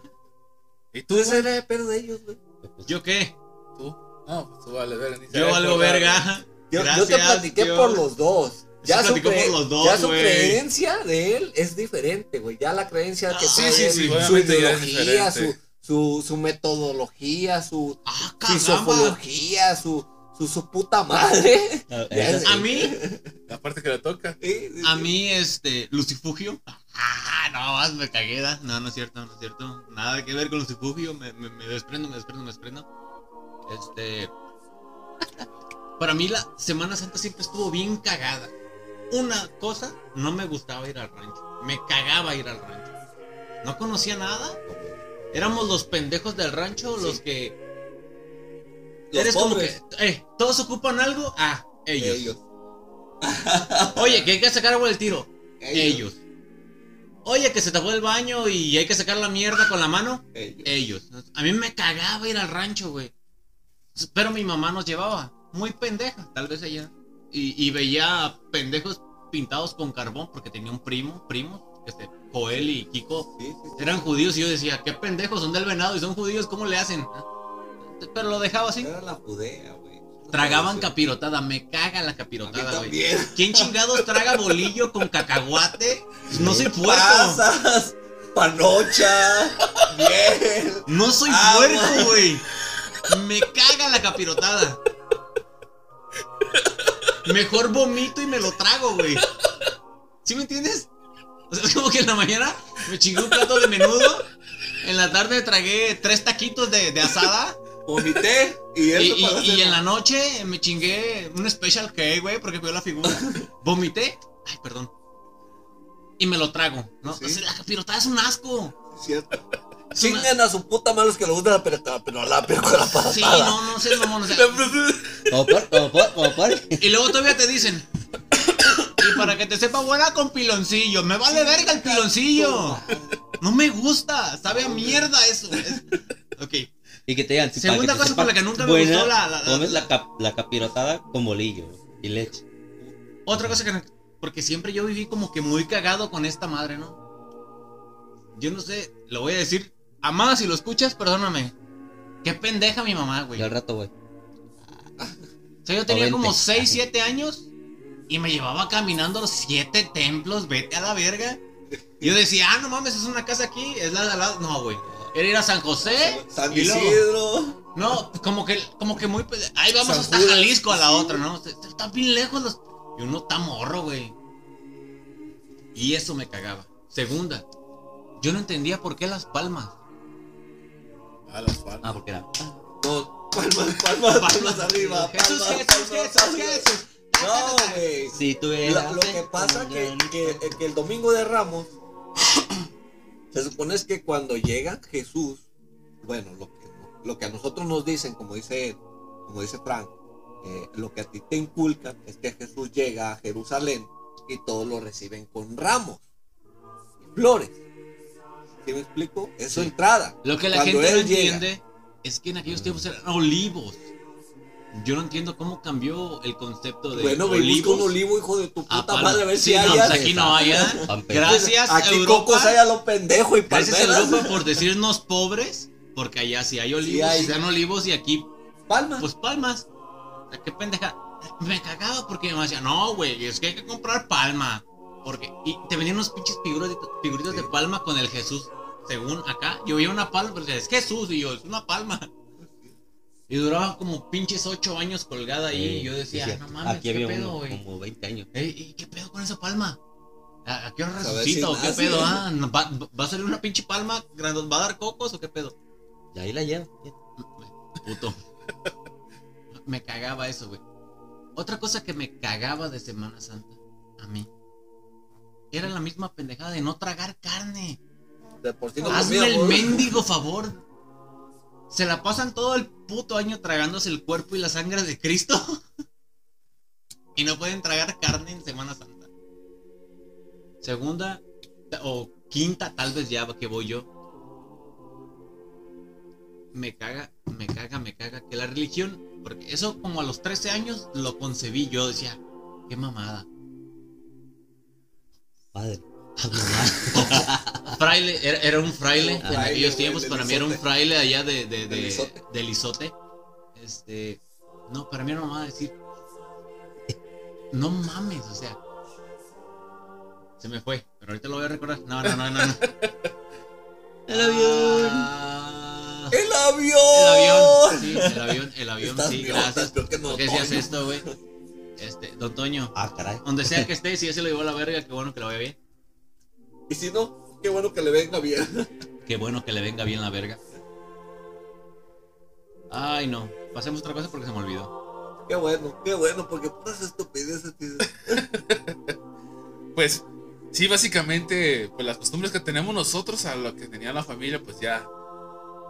[0.94, 1.30] ¿Y tú, güey?
[1.30, 2.38] era de pedo de ellos, güey.
[2.76, 3.36] Pues, ¿Yo qué?
[3.78, 3.96] ¿Tú?
[4.28, 5.18] No, pues tú vale verga.
[5.18, 5.94] ni se Yo va a algo acordar.
[5.94, 6.46] verga.
[6.72, 7.80] Yo, yo Gracias, te platiqué Dios.
[7.80, 8.66] por los dos.
[8.84, 12.58] Ya, Sí su, por los dos, ya su creencia de él es diferente, güey.
[12.60, 15.67] Ya la creencia que Ah, sí, trae sí, él, sí, su ideología, su, diferente.
[15.88, 20.06] Su, su metodología, su Ah, fisofología, su,
[20.38, 21.86] su, su puta madre.
[21.92, 22.44] ah, sé.
[22.48, 22.82] A mí,
[23.48, 24.38] La parte que le toca.
[24.42, 25.02] Sí, sí, a sí.
[25.02, 26.62] mí, este, Lucifugio.
[26.66, 28.60] Ah, no, más me cagué, ¿da?
[28.64, 29.86] No, no es cierto, no es cierto.
[29.92, 31.14] Nada que ver con Lucifugio.
[31.14, 32.86] Me, me, me desprendo, me desprendo, me desprendo.
[33.80, 34.30] Este.
[36.02, 38.50] Para mí, la Semana Santa siempre estuvo bien cagada.
[39.14, 41.62] Una cosa, no me gustaba ir al rancho.
[41.64, 42.92] Me cagaba ir al rancho.
[43.64, 44.52] No conocía nada.
[45.34, 47.56] Éramos los pendejos del rancho, los que.
[49.12, 49.84] Los eres como pobres.
[49.98, 50.08] que.
[50.08, 51.34] Eh, todos ocupan algo.
[51.38, 52.18] Ah, ellos.
[52.18, 52.38] Ellos.
[53.98, 55.28] Oye, que hay que sacar agua del tiro.
[55.60, 56.16] Ellos.
[57.24, 60.24] Oye, que se tapó el baño y hay que sacar la mierda con la mano.
[60.34, 60.64] Ellos.
[60.66, 61.10] Ellos.
[61.36, 63.14] A mí me cagaba ir al rancho, güey.
[64.14, 65.34] Pero mi mamá nos llevaba.
[65.54, 66.92] Muy pendeja, tal vez ella.
[67.32, 72.86] Y, y veía pendejos pintados con carbón porque tenía un primo, primos, este, Joel y
[72.86, 73.36] Kiko.
[73.40, 73.70] Sí, sí, sí.
[73.84, 76.78] Eran judíos y yo decía, qué pendejos, son del venado y son judíos, ¿cómo le
[76.78, 77.06] hacen?
[78.14, 78.82] Pero lo dejaba así.
[78.86, 80.02] Era la judea, güey.
[80.32, 82.92] Tragaban capirotada, me caga la capirotada, güey.
[83.36, 86.06] ¿Quién chingados traga bolillo con cacahuate?
[86.42, 86.94] No soy puerco.
[86.94, 87.96] Pasas,
[88.36, 89.50] panocha,
[89.98, 90.74] miel.
[90.88, 92.40] No soy Ah, puerco, güey.
[93.26, 94.78] Me caga la capirotada.
[97.34, 99.18] Mejor vomito y me lo trago, güey.
[100.24, 100.90] ¿Sí me entiendes?
[101.52, 102.54] O sea, es como que en la mañana
[102.90, 104.26] me chingué un plato de menudo.
[104.86, 107.56] En la tarde tragué tres taquitos de, de asada.
[107.88, 112.02] Vomité y Y, eso y- y hacer- en la noche me chingué un special K,
[112.22, 113.10] güey, porque cuidó la figura.
[113.64, 114.20] Vomité.
[114.46, 114.92] Ay, perdón.
[116.20, 117.16] Y me lo trago, ¿no?
[117.16, 117.26] Sí.
[117.26, 118.74] O sea, la capirotada es un asco.
[119.06, 119.50] Cierto.
[119.94, 122.74] Chingan a su puta madre los que le gusta la pelotada, pero la pero con
[122.74, 123.14] la patada.
[123.14, 124.24] Sí, no, no sé, mamón.
[124.24, 124.36] O sea,
[125.32, 126.50] Como por, como por, como por.
[126.70, 127.88] y luego todavía te dicen.
[129.10, 131.04] Y para que te sepa buena con piloncillo.
[131.04, 132.78] Me vale verga el piloncillo.
[133.42, 134.38] No me gusta.
[134.38, 135.52] Sabe a mierda eso.
[135.54, 135.84] Es-
[136.42, 136.54] Ok.
[137.06, 139.42] Y que te digan, Segunda que cosa por la que nunca me gustó la- la-
[139.44, 141.70] la- Comes la, cap- la capirotada con bolillo
[142.04, 142.46] y leche.
[143.26, 143.72] Otra cosa que.
[143.74, 143.82] no-
[144.20, 146.98] Porque siempre yo viví como que muy cagado con esta madre, ¿no?
[148.40, 149.74] Yo no sé, lo voy a decir.
[150.02, 151.54] Amada, si lo escuchas, perdóname.
[152.24, 153.40] Qué pendeja mi mamá, güey.
[153.40, 153.90] Y al rato, güey.
[155.00, 156.38] O sea, yo tenía como vente.
[156.40, 157.50] 6, 7 años
[158.10, 161.38] y me llevaba caminando los 7 templos, vete a la verga.
[162.00, 164.40] Yo decía, ah, no mames, es una casa aquí, es la de al lado.
[164.40, 164.78] No, güey.
[165.16, 166.26] Era ir a San José.
[166.30, 167.74] San y luego- Isidro.
[167.76, 169.26] no, como que, como que muy.
[169.56, 171.42] Ahí vamos San hasta Judas, Jalisco a la otra, ¿no?
[171.44, 172.62] Está bien lejos los.
[173.00, 174.14] Y uno está morro, güey.
[175.76, 176.66] Y eso me cagaba.
[176.88, 177.46] Segunda,
[178.22, 179.70] yo no entendía por qué las palmas.
[181.32, 181.82] A las palmas.
[181.84, 182.22] Ah, porque era.
[182.84, 185.10] No, palmas, palmas, palmas arriba.
[185.12, 186.42] Jesús, palmas, Jesús, palmas, Jesús, palmas.
[186.42, 186.86] Jesús.
[187.26, 188.10] No, güey.
[188.10, 191.68] Si tú Lo, lo que pasa que, que, que el domingo de Ramos
[193.34, 195.40] se supone es que cuando llega Jesús,
[196.04, 196.68] bueno, lo que,
[197.06, 198.78] lo que a nosotros nos dicen, como dice,
[199.28, 199.90] como dice Frank,
[200.46, 203.88] eh, lo que a ti te inculcan es que Jesús llega a Jerusalén
[204.30, 206.00] y todos lo reciben con ramos
[207.06, 207.50] y flores.
[208.66, 209.30] ¿Sí me explico?
[209.38, 209.68] Es su Sí.
[209.68, 210.16] entrada.
[210.24, 211.36] Lo que la Cuando gente no llega.
[211.36, 211.62] entiende
[212.04, 213.76] es que en aquellos tiempos eran olivos.
[214.84, 217.76] Yo no entiendo cómo cambió el concepto de Bueno, olivos.
[217.76, 219.02] un olivo, hijo de tu puta palma.
[219.04, 219.80] madre, a ver Sí, si no, hay.
[219.80, 220.58] pues aquí no hay, ¿eh?
[221.08, 222.26] Gracias, Aquí Europa.
[222.26, 224.06] cocos hay a lo pendejo y Gracias, palmeras.
[224.06, 225.70] Europa, por decirnos pobres.
[225.96, 227.22] Porque allá sí hay olivos, hay.
[227.22, 228.24] sí dan olivos y aquí,
[228.68, 229.00] Palma.
[229.00, 229.68] pues palmas.
[230.32, 230.96] ¿A qué pendeja?
[231.40, 234.64] Me cagaba porque me decía, no, güey, es que hay que comprar palma.
[235.04, 238.50] Porque, y te venían unos pinches figuritas, figuritas de palma con el Jesús.
[238.88, 242.00] Según acá, yo veía una palma, pero decía, es Jesús, y yo, es una palma.
[243.30, 245.78] Y duraba como pinches ocho años colgada ahí.
[245.80, 247.64] y yo decía, Sí, no mames, Aquí ¿qué había pedo, güey?
[247.64, 248.28] como 20 años.
[248.34, 249.80] Ey, ¿y qué pedo con esa palma?
[250.46, 251.98] ¿A, a qué hora resucita si o qué pedo?
[252.02, 254.02] Ah, ¿no ¿va, ¿Va a salir una pinche palma?
[254.22, 255.58] ¿Va a dar cocos o qué pedo?
[256.16, 256.66] Y ahí la lleva.
[257.86, 258.14] Puto.
[259.66, 260.62] Me cagaba eso, güey.
[261.36, 263.56] Otra cosa que me cagaba de Semana Santa,
[264.00, 264.28] a mí,
[265.52, 267.80] era la misma pendejada de no tragar carne.
[268.42, 270.67] De por sí no Hazme el mendigo favor.
[271.70, 275.36] Se la pasan todo el puto año tragándose el cuerpo y la sangre de Cristo.
[277.16, 279.08] y no pueden tragar carne en Semana Santa.
[280.62, 281.22] Segunda
[281.84, 283.94] o quinta, tal vez ya que voy yo.
[286.54, 290.52] Me caga, me caga, me caga que la religión, porque eso como a los 13
[290.52, 292.20] años lo concebí yo, decía,
[292.70, 293.28] qué mamada.
[295.52, 295.82] Padre.
[297.78, 301.46] Fraile, era, era un fraile en aquellos tiempos, para mí era un fraile allá de,
[301.46, 302.24] de, de, Del Isote.
[302.34, 302.94] del Isote.
[303.64, 304.20] Este,
[304.72, 305.72] no, para mí era mamá decir,
[307.54, 308.58] no mames, o sea,
[310.40, 311.80] se me fue, pero ahorita lo voy a recordar.
[311.86, 312.46] No, no, no, no.
[312.46, 312.54] no.
[314.08, 314.90] El avión.
[314.90, 316.78] Ah, ¡El avión!
[316.96, 319.72] el avión, sí, el avión, el avión, sí, gracias.
[319.72, 320.60] ¿Por qué decías Toño.
[320.60, 321.02] esto, güey?
[321.78, 323.18] Este, don Toño, Ah, caray.
[323.26, 325.20] donde sea que esté, si ya se lo llevó a la verga, qué bueno que
[325.20, 325.58] lo vaya bien.
[326.70, 328.46] Y si no, qué bueno que le venga bien.
[329.08, 330.38] Qué bueno que le venga bien la verga.
[332.70, 333.30] Ay, no.
[333.54, 335.26] Pasemos otra cosa porque se me olvidó.
[335.30, 337.56] Qué bueno, qué bueno, porque puras estupideces.
[337.58, 337.70] tío.
[339.76, 340.04] Pues
[340.52, 344.60] sí, básicamente, pues las costumbres que tenemos nosotros a lo que tenía la familia, pues
[344.60, 344.84] ya.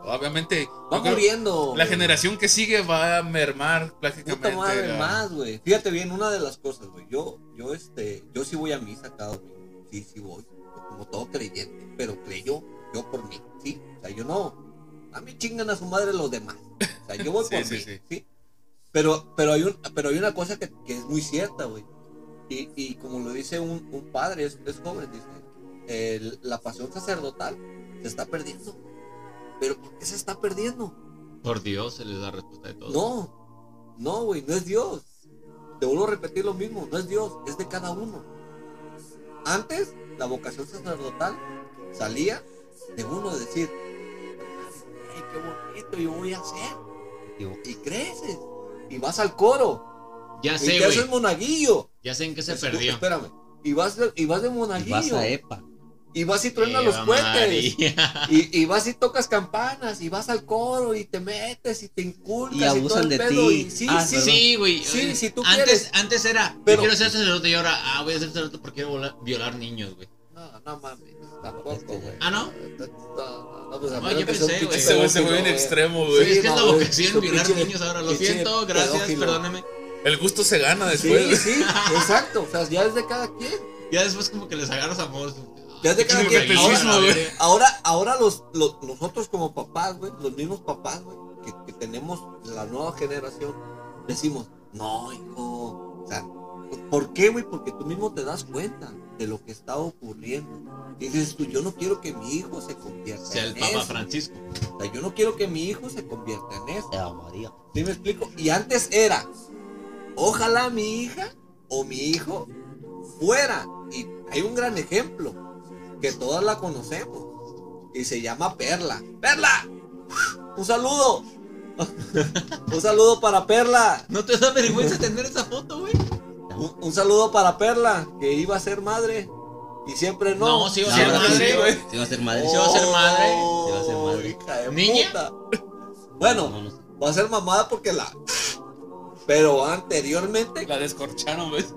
[0.05, 1.73] Obviamente, Va muriendo.
[1.75, 4.47] la generación que sigue va a mermar prácticamente.
[4.49, 5.59] Puta madre, la- más, güey.
[5.63, 7.05] Fíjate bien, una de las cosas, güey.
[7.09, 9.85] Yo, yo, este, yo sí voy a misa cada domingo.
[9.91, 10.45] Sí, sí voy.
[10.89, 11.93] Como todo creyente.
[11.97, 12.63] Pero creyó,
[12.93, 13.81] yo por mí, sí.
[13.99, 14.55] O sea, yo no.
[15.13, 16.55] A mí chingan a su madre los demás.
[16.57, 17.99] O sea, yo voy Sí, por sí, mí, sí.
[18.09, 18.25] sí.
[18.91, 21.85] Pero, pero hay un, pero hay una cosa que, que es muy cierta, güey.
[22.49, 25.25] Y, y como lo dice un, un padre, es, es joven, dice,
[25.87, 27.57] el- la pasión sacerdotal
[28.01, 28.75] se está perdiendo.
[29.59, 30.93] Pero ¿por qué se está perdiendo?
[31.43, 32.91] Por Dios, se les da respuesta de todo.
[32.91, 35.03] No, no, güey, no es Dios.
[35.79, 38.23] Te vuelvo a repetir lo mismo, no es Dios, es de cada uno.
[39.45, 41.37] Antes, la vocación sacerdotal
[41.93, 42.41] salía
[42.95, 43.69] de uno de decir,
[45.15, 46.77] ay, qué bonito, yo voy a hacer.
[47.37, 48.37] Digo, Y creces,
[48.89, 51.89] y vas al coro, Ya y sé, te haces monaguillo.
[52.03, 52.91] Ya sé en qué se Escu- perdió.
[52.93, 53.31] Espérame,
[53.63, 55.63] y vas de, y vas de y monaguillo, vas a EPA.
[56.13, 57.25] Y vas y truenas los cohetes.
[57.77, 58.27] María.
[58.29, 62.01] Y, y vas y tocas campanas, y vas al coro, y te metes, y te
[62.01, 63.53] inculcas, Y todo abusan el de pedo, ti.
[63.55, 64.19] y sí, Ah, sí.
[64.21, 64.83] Sí, güey.
[64.83, 65.89] Sí, si tú antes, quieres.
[65.93, 68.75] antes era, Pero- yo quiero ser sacerdote y ahora, ah, voy a ser sacerdote porque
[68.83, 70.07] quiero volar- violar niños, güey.
[70.33, 71.03] No, no mames,
[71.43, 72.13] tampoco, güey.
[72.19, 72.51] Ah, ¿no?
[72.77, 74.77] No, no, pues a No, yo pensé, pinche güey.
[74.79, 75.51] Ese güey se fue güey.
[75.51, 76.31] extremo, Sí, güey.
[76.31, 78.01] es que es la vocación, violar pinche- niños ahora.
[78.01, 79.19] Lo siento, gracias, pedófilo.
[79.19, 79.63] perdóneme.
[80.05, 81.41] El gusto se gana Sí, después.
[81.41, 81.61] sí,
[81.95, 82.43] exacto.
[82.47, 83.51] O sea, ya es de cada quien.
[83.91, 85.33] Ya después como que les agarras amor.
[85.81, 87.15] Que Ahora-.
[87.39, 92.19] Ahora, ahora los, los- nosotros como papás, güey, los mismos papás, güey, que, que tenemos
[92.45, 93.53] la nueva generación,
[94.07, 96.03] decimos, no, hijo.
[96.03, 96.25] O sea,
[96.89, 97.43] ¿por qué, güey?
[97.49, 100.61] Porque tú mismo te das cuenta de lo que está ocurriendo.
[100.99, 103.71] Y dices tú, yo no quiero que mi hijo se convierta Sea el en Papa
[103.71, 103.81] eso.
[103.83, 104.35] Francisco.
[104.75, 106.89] O sea, yo no quiero que mi hijo se convierta en eso.
[106.93, 107.51] Eva María.
[107.73, 108.29] ¿Sí me explico?
[108.37, 109.27] Y antes era,
[110.15, 111.33] ojalá mi hija
[111.69, 112.47] o mi hijo
[113.19, 113.67] fuera.
[113.91, 115.33] Y hay un gran ejemplo,
[116.01, 117.25] que todas la conocemos.
[117.93, 119.01] Y se llama Perla.
[119.21, 119.67] ¡Perla!
[120.55, 121.23] Un saludo.
[122.73, 124.05] un saludo para Perla.
[124.09, 125.93] ¿No te da vergüenza tener esa foto, güey?
[126.55, 129.29] Un, un saludo para Perla, que iba a ser madre.
[129.87, 130.45] Y siempre no.
[130.47, 131.73] No, sí iba a ser madre, güey.
[131.91, 132.49] Sí va a ser madre.
[132.49, 133.33] Sí va a ser madre.
[133.65, 134.29] Sí va a ser madre.
[134.41, 135.07] Hija de ¿Niña?
[135.07, 135.31] puta.
[136.19, 136.77] Bueno, No, no sé.
[137.01, 138.11] va a ser mamada porque la.
[139.27, 141.73] Pero anteriormente La descorcharon, ¿ves?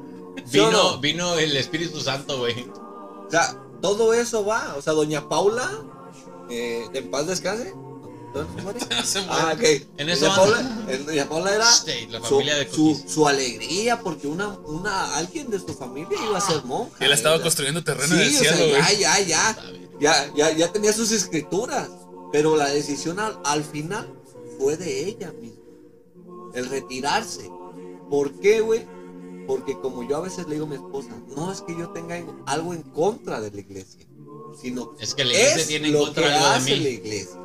[0.46, 0.98] ¿Sí o Vino, no?
[0.98, 2.68] vino el Espíritu Santo, güey.
[2.70, 4.74] O sea, todo eso va.
[4.76, 5.68] O sea, doña Paula,
[6.50, 7.74] eh, en paz descanse,
[8.32, 9.28] ¿Todavía no se muere?
[9.28, 9.76] Ah, muere.
[9.82, 9.86] ok.
[9.98, 10.36] En eso Doña.
[10.36, 11.64] Paula, el- Doña Paula era
[12.10, 13.12] la su, familia de su, Cookies.
[13.12, 17.04] su alegría porque una, una, alguien de su familia iba a ser monja.
[17.04, 18.98] Él estaba construyendo terreno Sí, en el o cielo, sea, güey.
[19.00, 19.56] ya, ya, ya,
[20.00, 21.88] ya, ya, ya tenía sus escrituras,
[22.32, 24.14] pero la decisión al, al final
[24.58, 25.64] fue de ella misma,
[26.54, 27.50] el retirarse.
[28.08, 28.86] ¿Por qué, güey?
[29.50, 32.16] Porque como yo a veces le digo a mi esposa, no es que yo tenga
[32.16, 34.06] en- algo en contra de la iglesia,
[34.62, 36.80] sino Es que la iglesia es tiene en lo contra que algo de hace mí.
[36.84, 37.36] la iglesia.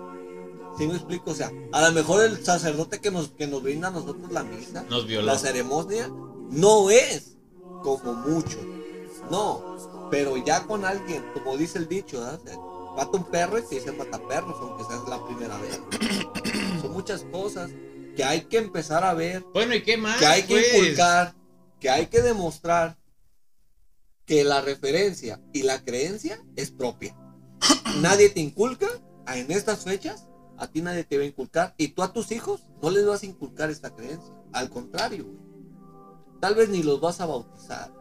[0.77, 1.31] ¿Sí me explico?
[1.31, 4.43] O sea, a lo mejor el sacerdote que nos, que nos brinda a nosotros la
[4.43, 6.11] misa, Nos la ceremonia,
[6.51, 7.37] no es
[7.81, 8.59] como mucho.
[9.31, 9.63] No,
[10.11, 12.21] pero ya con alguien, como dice el dicho,
[12.95, 15.79] mata un perro y te dice mata perros, aunque sea la primera vez.
[16.83, 17.71] Son muchas cosas
[18.15, 20.19] que hay que empezar a ver, Bueno, ¿y qué más?
[20.19, 20.73] que hay que pues?
[20.75, 21.33] inculcar,
[21.79, 22.97] que hay que demostrar
[24.25, 27.15] que la referencia y la creencia es propia.
[28.01, 28.87] Nadie te inculca
[29.27, 32.63] en estas fechas, a ti nadie te va a inculcar y tú a tus hijos
[32.81, 34.33] no les vas a inculcar esta creencia.
[34.53, 35.45] Al contrario, güey.
[36.39, 37.93] Tal vez ni los vas a bautizar.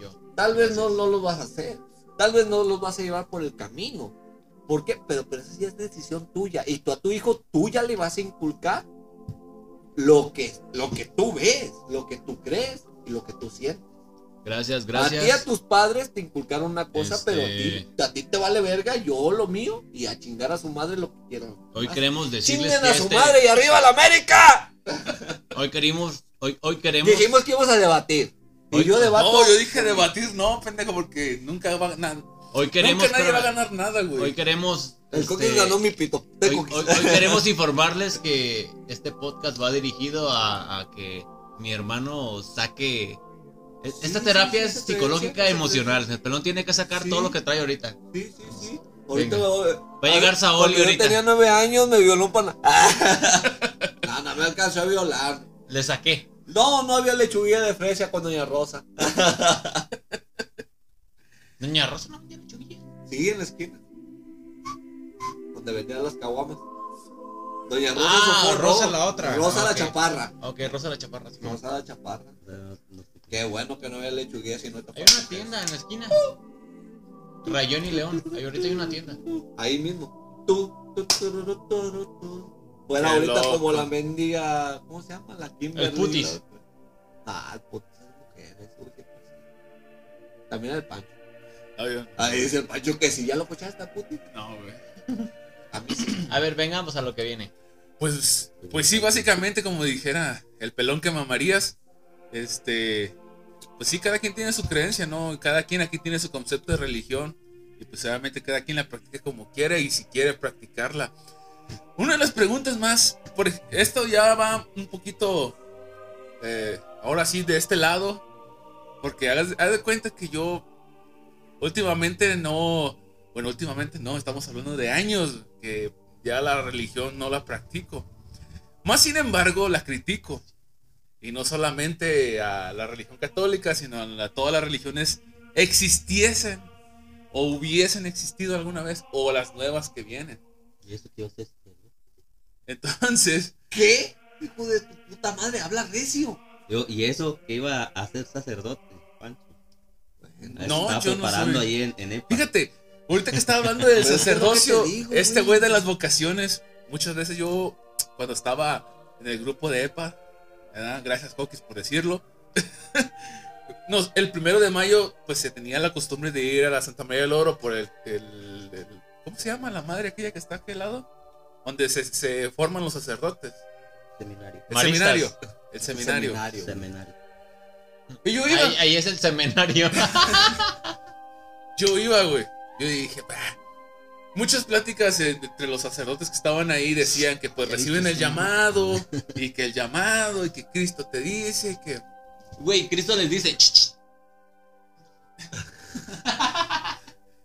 [0.00, 0.10] Yo.
[0.34, 1.78] Tal vez no, no los vas a hacer.
[2.16, 4.12] Tal vez no los vas a llevar por el camino.
[4.66, 5.00] ¿Por qué?
[5.06, 6.64] Pero, pero esa ya es decisión tuya.
[6.66, 8.86] Y tú a tu hijo, tú ya le vas a inculcar
[9.96, 13.82] lo que, lo que tú ves, lo que tú crees y lo que tú sientes.
[14.44, 15.44] Gracias, A ti a gracias.
[15.44, 18.96] tus padres te inculcaron una cosa, Este- pero a ti, a ti te vale verga,
[18.96, 21.56] yo lo mío, y a chingar a su madre lo que quieran.
[21.74, 24.72] Hoy Ah, queremos decirles Chinguen que a su este- madre y arriba la América.
[25.56, 28.34] hoy queremos, hoy, hoy queremos, Dijimos que íbamos a debatir.
[28.70, 29.32] Y Hoy- yo debato.
[29.32, 32.22] No, yo dije debatir, no, pendejo, porque nunca va a ganar.
[32.54, 34.22] hoy queremos, nunca nadie pero- va a ganar nada, güey.
[34.22, 36.24] hoy queremos, El este, Coquis ganó mi pito.
[36.40, 36.74] Hoy, Coquis.
[36.74, 41.24] hoy- hoy queremos informarles que este podcast va dirigido a, a que
[41.58, 43.12] mi hermano saque
[43.84, 46.06] e- esta sí, terapia sí, es psicológica creencia, emocional.
[46.10, 47.10] El pelón tiene que sacar Sí.
[47.10, 47.96] todo lo que trae ahorita.
[48.12, 48.80] Sí, sí, sí.
[49.08, 49.48] Ahorita Venga.
[49.48, 51.04] lo- Va a llegar Saoli cuando ahorita.
[51.04, 52.56] Yo tenía nueve años, me violó un pana.
[54.06, 55.40] no, no me alcanzó a violar.
[55.68, 56.28] Le saqué.
[56.46, 58.84] No, no había lechuguilla de fresa con Doña Rosa.
[61.58, 62.78] Doña Rosa no tiene chubilla.
[63.10, 63.80] Sí, en la esquina.
[65.54, 66.56] Donde vendían las caguamas.
[67.70, 68.62] Doña Rosa Ah, Socorro.
[68.62, 69.34] Rosa la otra.
[69.36, 69.76] Rosa Ah, la ok.
[69.76, 70.32] chaparra.
[70.42, 71.30] Ok, Rosa la chaparra.
[71.30, 71.38] sí.
[71.42, 72.32] Rosa la chaparra.
[73.28, 76.08] Qué bueno que no había lechuguilla si no te Hay una tienda en la esquina.
[77.46, 78.22] Rayón y León.
[78.34, 79.16] Ahí ahorita hay una tienda.
[79.58, 80.44] Ahí mismo.
[80.46, 81.02] Tú, Qué
[82.96, 83.50] ahorita loco.
[83.52, 84.80] como la mendiga.
[84.86, 85.36] ¿Cómo se llama?
[85.38, 85.88] La Kimberly.
[85.88, 86.42] El putis.
[87.26, 87.88] Ah, el putis
[88.30, 88.70] mujeres.
[90.48, 91.06] También el Pancho.
[92.16, 94.18] Ahí dice el Pancho que si ya lo escuchaste putis.
[94.34, 94.74] No, güey.
[96.30, 97.52] A ver, vengamos a lo que viene.
[97.98, 101.78] Pues, pues sí, básicamente, como dijera el pelón que mamarías,
[102.32, 103.16] este,
[103.76, 105.38] pues sí, cada quien tiene su creencia, ¿no?
[105.40, 107.36] Cada quien aquí tiene su concepto de religión
[107.80, 111.12] y pues obviamente cada quien la practica como quiere y si quiere practicarla.
[111.96, 115.56] Una de las preguntas más, por esto ya va un poquito,
[116.42, 118.24] eh, ahora sí, de este lado,
[119.02, 120.64] porque hagas, haz de cuenta que yo
[121.60, 122.96] últimamente no,
[123.34, 125.92] bueno, últimamente no, estamos hablando de años que
[126.24, 128.04] ya la religión no la practico.
[128.84, 130.42] Más sin embargo, la critico.
[131.20, 135.20] Y no solamente a la religión católica, sino a la- todas las religiones
[135.54, 136.62] existiesen
[137.32, 140.40] o hubiesen existido alguna vez o las nuevas que vienen.
[140.86, 141.54] ¿Y eso qué es esto?
[142.66, 144.16] Entonces, ¿Qué?
[144.40, 146.38] Hijo de tu puta madre, habla recio.
[146.68, 148.82] Yo, y eso que iba a ser sacerdote,
[149.18, 149.40] Pancho.
[150.40, 151.66] No, estaba yo no preparando soy.
[151.66, 152.72] ahí en, en fíjate,
[153.08, 155.60] ahorita que estaba hablando del sacerdocio, digo, este güey.
[155.60, 157.76] de las vocaciones, muchas veces yo,
[158.16, 158.86] cuando estaba
[159.20, 160.16] en el grupo de EPA,
[160.74, 161.00] ¿verdad?
[161.04, 162.22] gracias Coquis por decirlo,
[163.88, 167.04] Nos- el primero de mayo, pues se tenía la costumbre de ir a la Santa
[167.04, 170.56] María del Oro por el, el- el- ¿cómo se llama la madre aquella que está
[170.56, 171.10] a aquel lado?
[171.64, 173.52] Donde se, se forman los sacerdotes.
[174.18, 174.62] Seminario.
[174.68, 174.98] El Maristas.
[175.08, 175.38] seminario.
[175.72, 176.30] El seminario.
[176.30, 176.64] Seminario.
[176.64, 177.14] Seminario.
[178.24, 179.90] Y yo iba, Ahí, ahí es el seminario.
[181.78, 182.46] yo iba, güey.
[182.78, 183.34] Yo dije, "Bah".
[184.34, 188.94] muchas pláticas eh, entre los sacerdotes que estaban ahí decían que pues reciben el llamado
[189.34, 192.00] y que el llamado y que Cristo te dice y que
[192.60, 193.56] Güey, Cristo les dice.
[193.56, 193.94] "Ch, ch".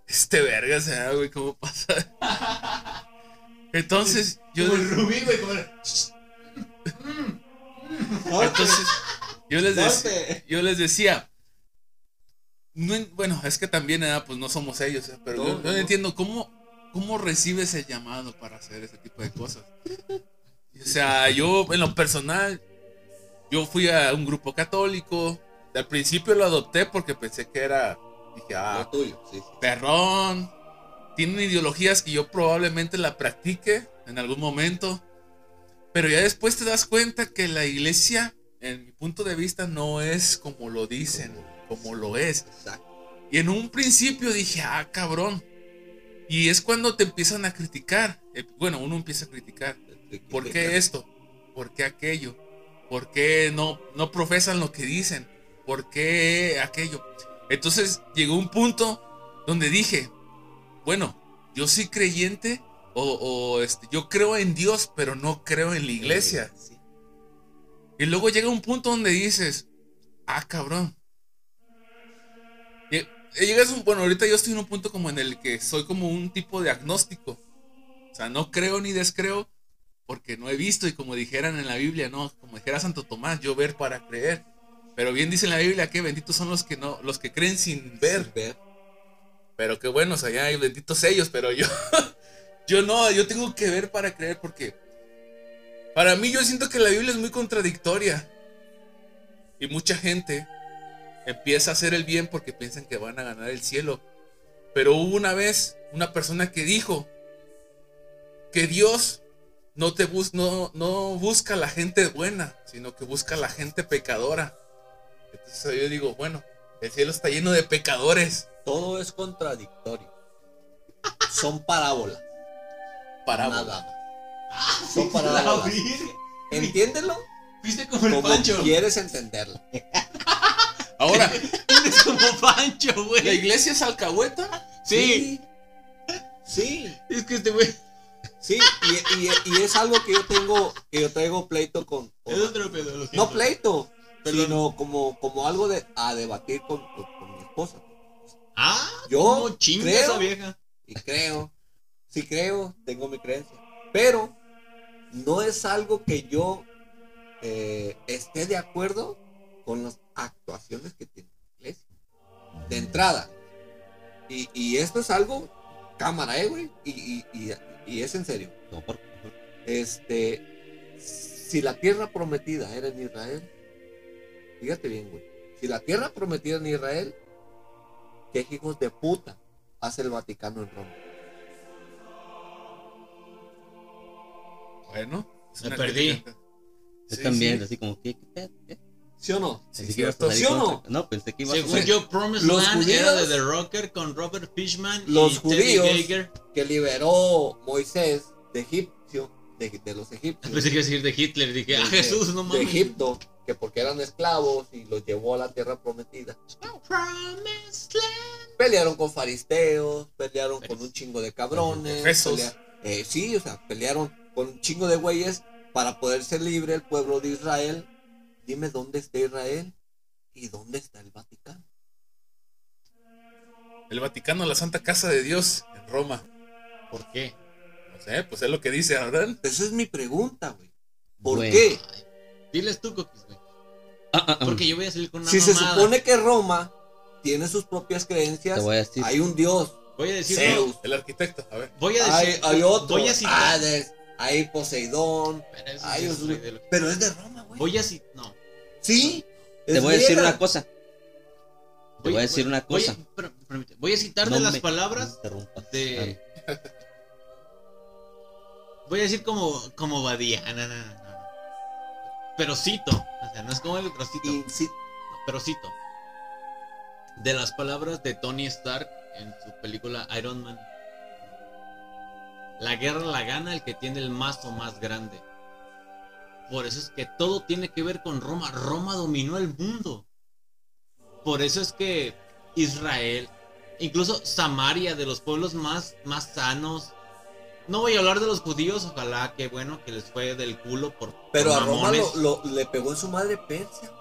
[0.08, 1.94] este verga se da, güey, ¿cómo pasa?
[3.74, 5.40] Entonces, yo Como el rubí, güey.
[5.42, 5.70] Como el-
[8.48, 8.88] Entonces,
[9.50, 11.30] yo les, decía, yo les decía,
[12.74, 14.26] no en- bueno, es que también, ¿verdad?
[14.26, 15.20] pues no somos ellos, ¿eh?
[15.24, 16.52] pero No, yo, yo no entiendo cómo,
[16.92, 19.66] cómo recibes el llamado para hacer ese tipo de cosas.
[20.76, 22.60] O sea, yo en lo personal,
[23.52, 25.40] yo fui a un grupo católico,
[25.74, 28.00] al principio lo adopté porque pensé que era,
[28.36, 29.38] dije, ah, tuyo, sí.
[29.38, 29.44] sí.
[29.62, 30.50] perrón,
[31.16, 35.02] tienen ideologías que yo probablemente la practique en algún momento,
[35.94, 40.02] pero ya después te das cuenta que la iglesia, en mi punto de vista, no
[40.02, 41.34] es como lo dicen,
[41.68, 42.45] como lo es.
[43.32, 45.43] Y en un principio dije, ah, cabrón.
[46.30, 48.22] Y es cuando te empiezan a criticar.
[48.34, 49.76] Eh, Bueno, uno empieza a criticar.
[50.30, 51.05] ¿Por qué esto?
[51.55, 52.38] ¿Por qué aquello?
[52.89, 55.28] ¿Por qué no, no profesan lo que dicen?
[55.66, 57.03] ¿Por qué aquello?
[57.49, 59.01] Entonces llegó un punto
[59.47, 60.09] donde dije,
[60.86, 61.16] bueno,
[61.55, 62.61] yo soy creyente
[62.93, 66.51] o, o, este, yo creo en Dios, pero no creo en la iglesia.
[66.55, 66.78] Sí.
[67.97, 69.68] Y luego llega un punto donde dices,
[70.28, 70.95] ah, cabrón.
[73.36, 75.86] Lle- Llegas un, bueno, ahorita yo estoy en un punto como en el que soy
[75.86, 77.32] como un tipo de agnóstico.
[77.34, 77.42] O
[78.16, 79.50] sea, no creo ni descreo
[80.08, 83.42] porque no he visto y como dijeran en la Biblia, no, como dijera Santo Tomás,
[83.42, 84.46] yo ver para creer.
[84.96, 87.58] Pero bien dice en la Biblia que benditos son los que no, los que creen
[87.58, 88.26] sin ver.
[88.26, 88.58] Sin ver.
[89.56, 91.66] Pero qué bueno, o sea, ya hay benditos ellos, pero yo,
[92.68, 94.78] yo no, yo tengo que ver para creer porque
[95.94, 98.32] para mí yo siento que la Biblia es muy contradictoria.
[99.58, 100.48] Y mucha gente
[101.26, 104.00] empieza a hacer el bien porque piensan que van a ganar el cielo.
[104.74, 107.08] Pero hubo una vez una persona que dijo
[108.52, 109.22] que Dios
[109.76, 113.50] no, te bus no, no busca a la gente buena, sino que busca a la
[113.50, 114.58] gente pecadora.
[115.32, 116.44] Entonces yo digo, bueno,
[116.82, 118.50] el cielo está lleno de pecadores.
[118.66, 120.12] Todo es contradictorio.
[121.32, 122.22] Son parábolas.
[123.26, 123.64] Parábola.
[123.64, 123.86] Nada
[124.50, 124.94] más.
[124.94, 125.74] Son La parábolas.
[126.52, 127.18] Entiéndelo
[127.64, 128.62] Viste como el como Pancho.
[128.62, 129.60] quieres entenderlo.
[131.04, 131.32] Ahora,
[131.68, 133.30] Eres como Pancho, ¿la güey.
[133.38, 134.68] iglesia es alcahueta?
[134.86, 135.39] Sí.
[136.45, 136.93] Sí.
[137.10, 137.74] Es que este güey.
[138.39, 138.58] Sí,
[139.18, 142.12] y, y- y es algo que yo tengo, que yo traigo pleito con.
[142.24, 143.08] con- Es otro pedo.
[143.14, 143.89] no pleito,
[144.24, 144.45] Perdón.
[144.45, 147.78] sino como, como algo de a debatir con, con- con mi esposa.
[148.56, 150.58] Ah, Yo ¿cómo chinga creo- esa vieja?
[150.86, 151.51] Y creo,
[152.10, 153.58] sí creo, tengo mi creencia.
[153.93, 154.36] Pero
[155.12, 156.64] no es algo que yo
[157.41, 159.18] eh, esté de acuerdo
[159.66, 161.88] con las actuaciones que tiene la iglesia.
[162.70, 163.30] De entrada.
[164.30, 165.49] Y, y esto es algo
[165.97, 166.72] cámara, eh, güey.
[166.84, 167.53] Y, y- y-
[167.86, 168.51] y es en serio.
[168.72, 168.99] No, por-
[169.66, 173.49] Este, si la tierra prometida era en Israel,
[174.59, 175.24] fíjate bien, güey.
[175.59, 177.16] Si la tierra prometida en Israel,
[178.34, 179.38] ¿qué hijos de puta
[179.80, 180.95] hace el Vaticano en Roma?
[184.89, 185.28] Bueno,
[185.64, 186.24] Me perdí.
[186.26, 187.64] Yo Sí, también, sí.
[187.66, 188.16] así como, ¿qué?
[188.36, 188.49] ¿Qué?
[188.68, 188.80] ¿Qué?
[189.24, 189.64] ¿Sí o no?
[189.72, 190.28] Sí, Pensé que ibas a cierto.
[190.28, 193.00] salir ¿Sí o contra- No, pensé que ibas a Según yo, Promised Los Land judíos-
[193.00, 196.32] era de The Rocker con Robert Fishman Los y judíos- Teddy Geiger.
[196.54, 200.52] Que liberó Moisés de Egipcio, de, de los egipcios.
[200.54, 201.54] Pensé que iba a decir de Hitler.
[201.54, 202.62] Dije, ah, de- Jesús, no de mames.
[202.68, 203.18] Egipto,
[203.48, 206.38] que porque eran esclavos y los llevó a la tierra prometida.
[206.88, 208.58] Promised Land.
[208.58, 212.04] Pelearon con faristeos, pelearon con un chingo de cabrones.
[212.04, 215.44] Pelea- eh, sí, o sea, pelearon con un chingo de güeyes
[215.74, 217.88] para poder ser libre el pueblo de Israel.
[218.46, 219.74] Dime dónde está Israel
[220.34, 221.64] y dónde está el Vaticano.
[223.89, 226.24] El Vaticano, la Santa Casa de Dios en Roma.
[226.91, 227.36] ¿Por qué?
[227.94, 229.39] No sé, pues es lo que dice Adán.
[229.44, 230.72] Esa es mi pregunta, güey.
[231.22, 231.52] ¿Por Bueno.
[231.54, 231.80] qué?
[232.52, 233.38] Diles tú, Coquis, güey.
[234.14, 234.46] Ah, ah, ah.
[234.46, 236.72] Porque yo voy a salir con una Si se supone que Roma
[237.24, 239.04] tiene sus propias Te creencias, voy a decir.
[239.06, 240.38] hay un dios, Voy a decir.
[240.38, 240.76] Zeus.
[240.84, 241.72] El arquitecto, a ver.
[241.80, 242.41] Voy a hay, decir.
[242.46, 243.54] hay otro, Voy a citar.
[243.56, 247.72] Hades, hay Poseidón, Pero hay sí es pero es de Roma, güey.
[247.72, 248.10] Voy a citar.
[248.16, 248.34] No.
[248.82, 249.24] Sí,
[249.66, 250.64] Te voy a decir una cosa.
[252.04, 252.97] Te voy a decir una voy- cosa.
[253.78, 255.20] voy a citar No de las palabras
[255.72, 256.20] de.
[258.89, 260.43] Voy a decir como, como Badía.
[260.45, 261.18] Ah, no, no, no, no.
[262.38, 262.91] Pero cito.
[262.91, 264.28] O sea, no es como el otro cito.
[264.28, 265.72] Y sí, No, pero cito.
[267.18, 270.60] De las palabras de Tony Stark en su película Iron Man.
[272.60, 275.22] La guerra la gana el que tiene el mazo más grande.
[276.54, 278.51] Por eso es que todo tiene que ver con Roma.
[278.51, 280.06] Roma dominó el mundo.
[281.26, 282.14] Por eso es que
[282.56, 283.28] Israel,
[283.80, 286.89] incluso Samaria, de los pueblos más, más sanos.
[287.68, 290.95] No voy a hablar de los judíos, ojalá que bueno que les fue del culo
[290.95, 291.16] por.
[291.32, 292.16] pero por a Roma mamones.
[292.18, 293.91] lo, lo- le pegó en su madre Persia.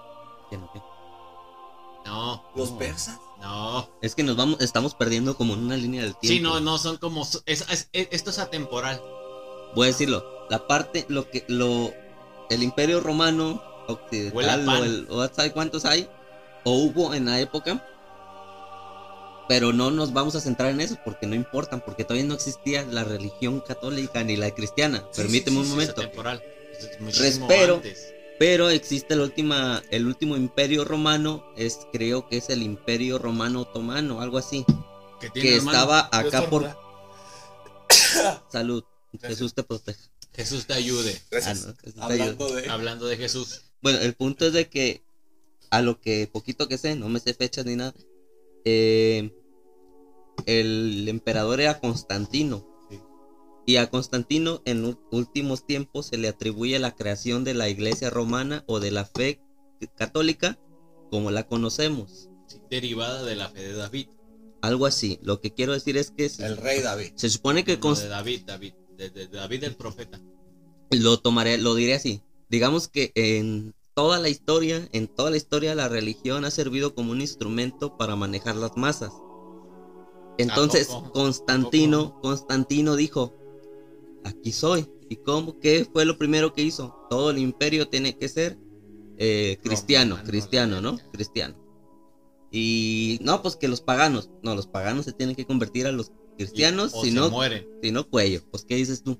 [0.51, 0.79] ¿Qué no, qué?
[2.05, 2.77] No, Los No.
[2.77, 3.17] persas.
[3.41, 3.89] no.
[4.03, 6.35] Es que nos vamos, estamos perdiendo como en una línea del tiempo.
[6.35, 7.23] Sí, no, no, son como.
[7.23, 9.01] es- es- es- esto es atemporal.
[9.73, 10.23] Voy a decirlo.
[10.51, 11.91] La parte, lo que, lo,
[12.49, 16.07] el Imperio Romano occidental o el, o ¿sabe cuántos hay?
[16.63, 17.85] O hubo en la época.
[19.49, 22.83] Pero no nos vamos a centrar en eso porque no importan, porque todavía no existía
[22.85, 25.03] la religión católica ni la cristiana.
[25.11, 26.01] Sí, Permíteme sí, un sí, momento.
[27.75, 28.13] Antes.
[28.39, 33.61] Pero existe la última, el último imperio romano, es creo que es el imperio romano
[33.61, 34.65] otomano, algo así,
[35.19, 35.77] Que, tiene que hermano.
[35.77, 36.77] estaba acá por.
[38.49, 38.83] Salud.
[39.21, 40.01] Jesús te proteja.
[40.33, 41.15] Jesús te ayude.
[41.15, 41.67] Ah, Gracias.
[41.67, 42.21] no, Jesús te ayude.
[42.23, 42.69] Hablando de.
[42.69, 43.61] Hablando de Jesús.
[43.81, 45.03] Bueno, el punto es de que
[45.69, 47.93] a lo que poquito que sé, no me sé fechas ni nada,
[48.65, 49.31] eh,
[50.45, 52.65] el emperador era Constantino.
[52.89, 52.99] Sí.
[53.65, 58.63] Y a Constantino en últimos tiempos se le atribuye la creación de la iglesia romana
[58.67, 59.41] o de la fe
[59.95, 60.59] católica
[61.11, 62.29] como la conocemos.
[62.47, 64.07] Sí, derivada de la fe de David.
[64.61, 65.19] Algo así.
[65.23, 67.11] Lo que quiero decir es que se, El rey David.
[67.15, 68.73] se supone que No, Const- de David, David.
[69.03, 70.19] De, de- de David el profeta.
[70.91, 72.21] lo tomaré, lo diré así.
[72.49, 77.11] Digamos que en toda la historia, en toda la historia, la religión ha servido como
[77.11, 79.11] un instrumento para manejar las masas.
[80.37, 81.11] Entonces, poco?
[81.11, 83.33] Constantino, Constantino dijo,
[84.23, 84.87] aquí soy.
[85.09, 85.59] ¿Y cómo?
[85.59, 86.95] ¿Qué fue lo primero que hizo?
[87.09, 88.57] Todo el imperio tiene que ser
[89.17, 90.97] eh, cristiano, Romano, cristiano, ¿no?
[91.11, 91.55] Cristiano.
[92.51, 96.11] Y no, pues que los paganos, no, los paganos se tienen que convertir a los
[96.37, 97.67] cristianos, si no, mueren.
[97.81, 98.41] si no cuello.
[98.51, 99.19] Pues, ¿qué dices tú?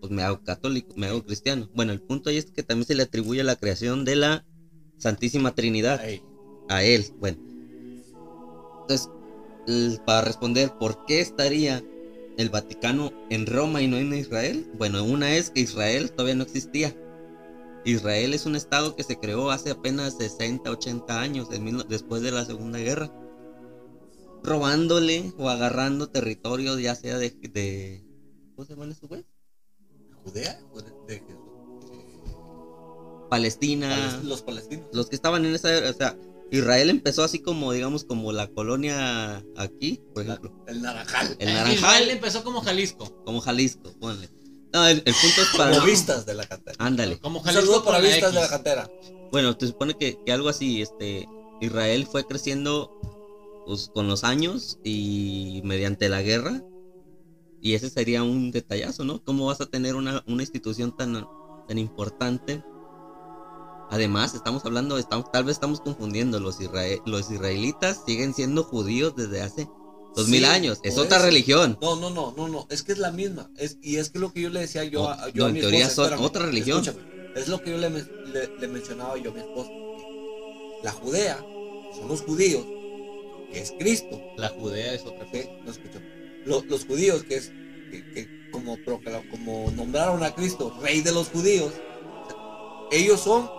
[0.00, 1.68] Pues me hago católico, me hago cristiano.
[1.74, 4.44] Bueno, el punto ahí es que también se le atribuye la creación de la
[4.96, 6.00] Santísima Trinidad
[6.68, 7.06] a él.
[7.18, 7.38] Bueno,
[8.82, 9.10] entonces,
[10.06, 11.82] para responder por qué estaría
[12.36, 16.44] el Vaticano en Roma y no en Israel, bueno, una es que Israel todavía no
[16.44, 16.96] existía.
[17.84, 21.48] Israel es un estado que se creó hace apenas 60, 80 años,
[21.88, 23.12] después de la Segunda Guerra,
[24.42, 28.04] robándole o agarrando territorio, ya sea de, de
[28.54, 29.26] ¿cómo se llaman esos güeyes?
[30.24, 30.60] ¿Judea?
[30.72, 31.22] ¿O de-?
[33.30, 34.86] Palestina, Palest- Los palestinos.
[34.92, 36.16] los que estaban en esa, o sea,
[36.50, 41.36] Israel empezó así como, digamos, como la colonia aquí, por La- ejemplo, el naranjal.
[41.38, 43.22] el Naranjal, Israel empezó como Jalisco.
[43.24, 44.30] como Jalisco, ponle.
[44.72, 46.76] No, el, el punto es para Como vistas de la cantera.
[46.78, 47.18] Ándale.
[47.20, 48.90] Como Jalisco saludo para vistas de la cantera.
[49.30, 51.26] Bueno, te supone que, que algo así, este,
[51.60, 52.90] Israel fue creciendo
[53.68, 56.62] pues, con los años y mediante la guerra.
[57.60, 59.22] Y ese sería un detallazo, ¿no?
[59.22, 61.26] ¿Cómo vas a tener una, una institución tan,
[61.68, 62.64] tan importante?
[63.90, 69.14] Además, estamos hablando, estamos, tal vez estamos confundiendo, los, israe- los israelitas siguen siendo judíos
[69.16, 69.68] desde hace
[70.14, 70.78] dos mil Sí, años.
[70.82, 71.26] Es otra eso.
[71.26, 71.78] religión.
[71.82, 72.66] No, no, no, no, no.
[72.70, 73.50] Es que es la misma.
[73.56, 75.48] Es, y es que lo que yo le decía yo No, a, yo no, a
[75.48, 76.80] en mi teoría esposa, son otra religión.
[76.80, 77.06] escúchame,
[77.36, 77.90] es lo que yo le-
[78.60, 79.70] le mencionaba yo a mi esposa.
[80.84, 81.38] La Judea
[81.98, 82.64] son los judíos,
[83.52, 84.20] que es Cristo.
[84.36, 85.48] La Judea es otra cosa.
[85.64, 86.00] No escucho.
[86.44, 87.52] Lo- los judíos, que es
[87.90, 88.76] que, que como,
[89.30, 91.72] como nombraron a Cristo, rey de los judíos,
[92.90, 93.50] ellos son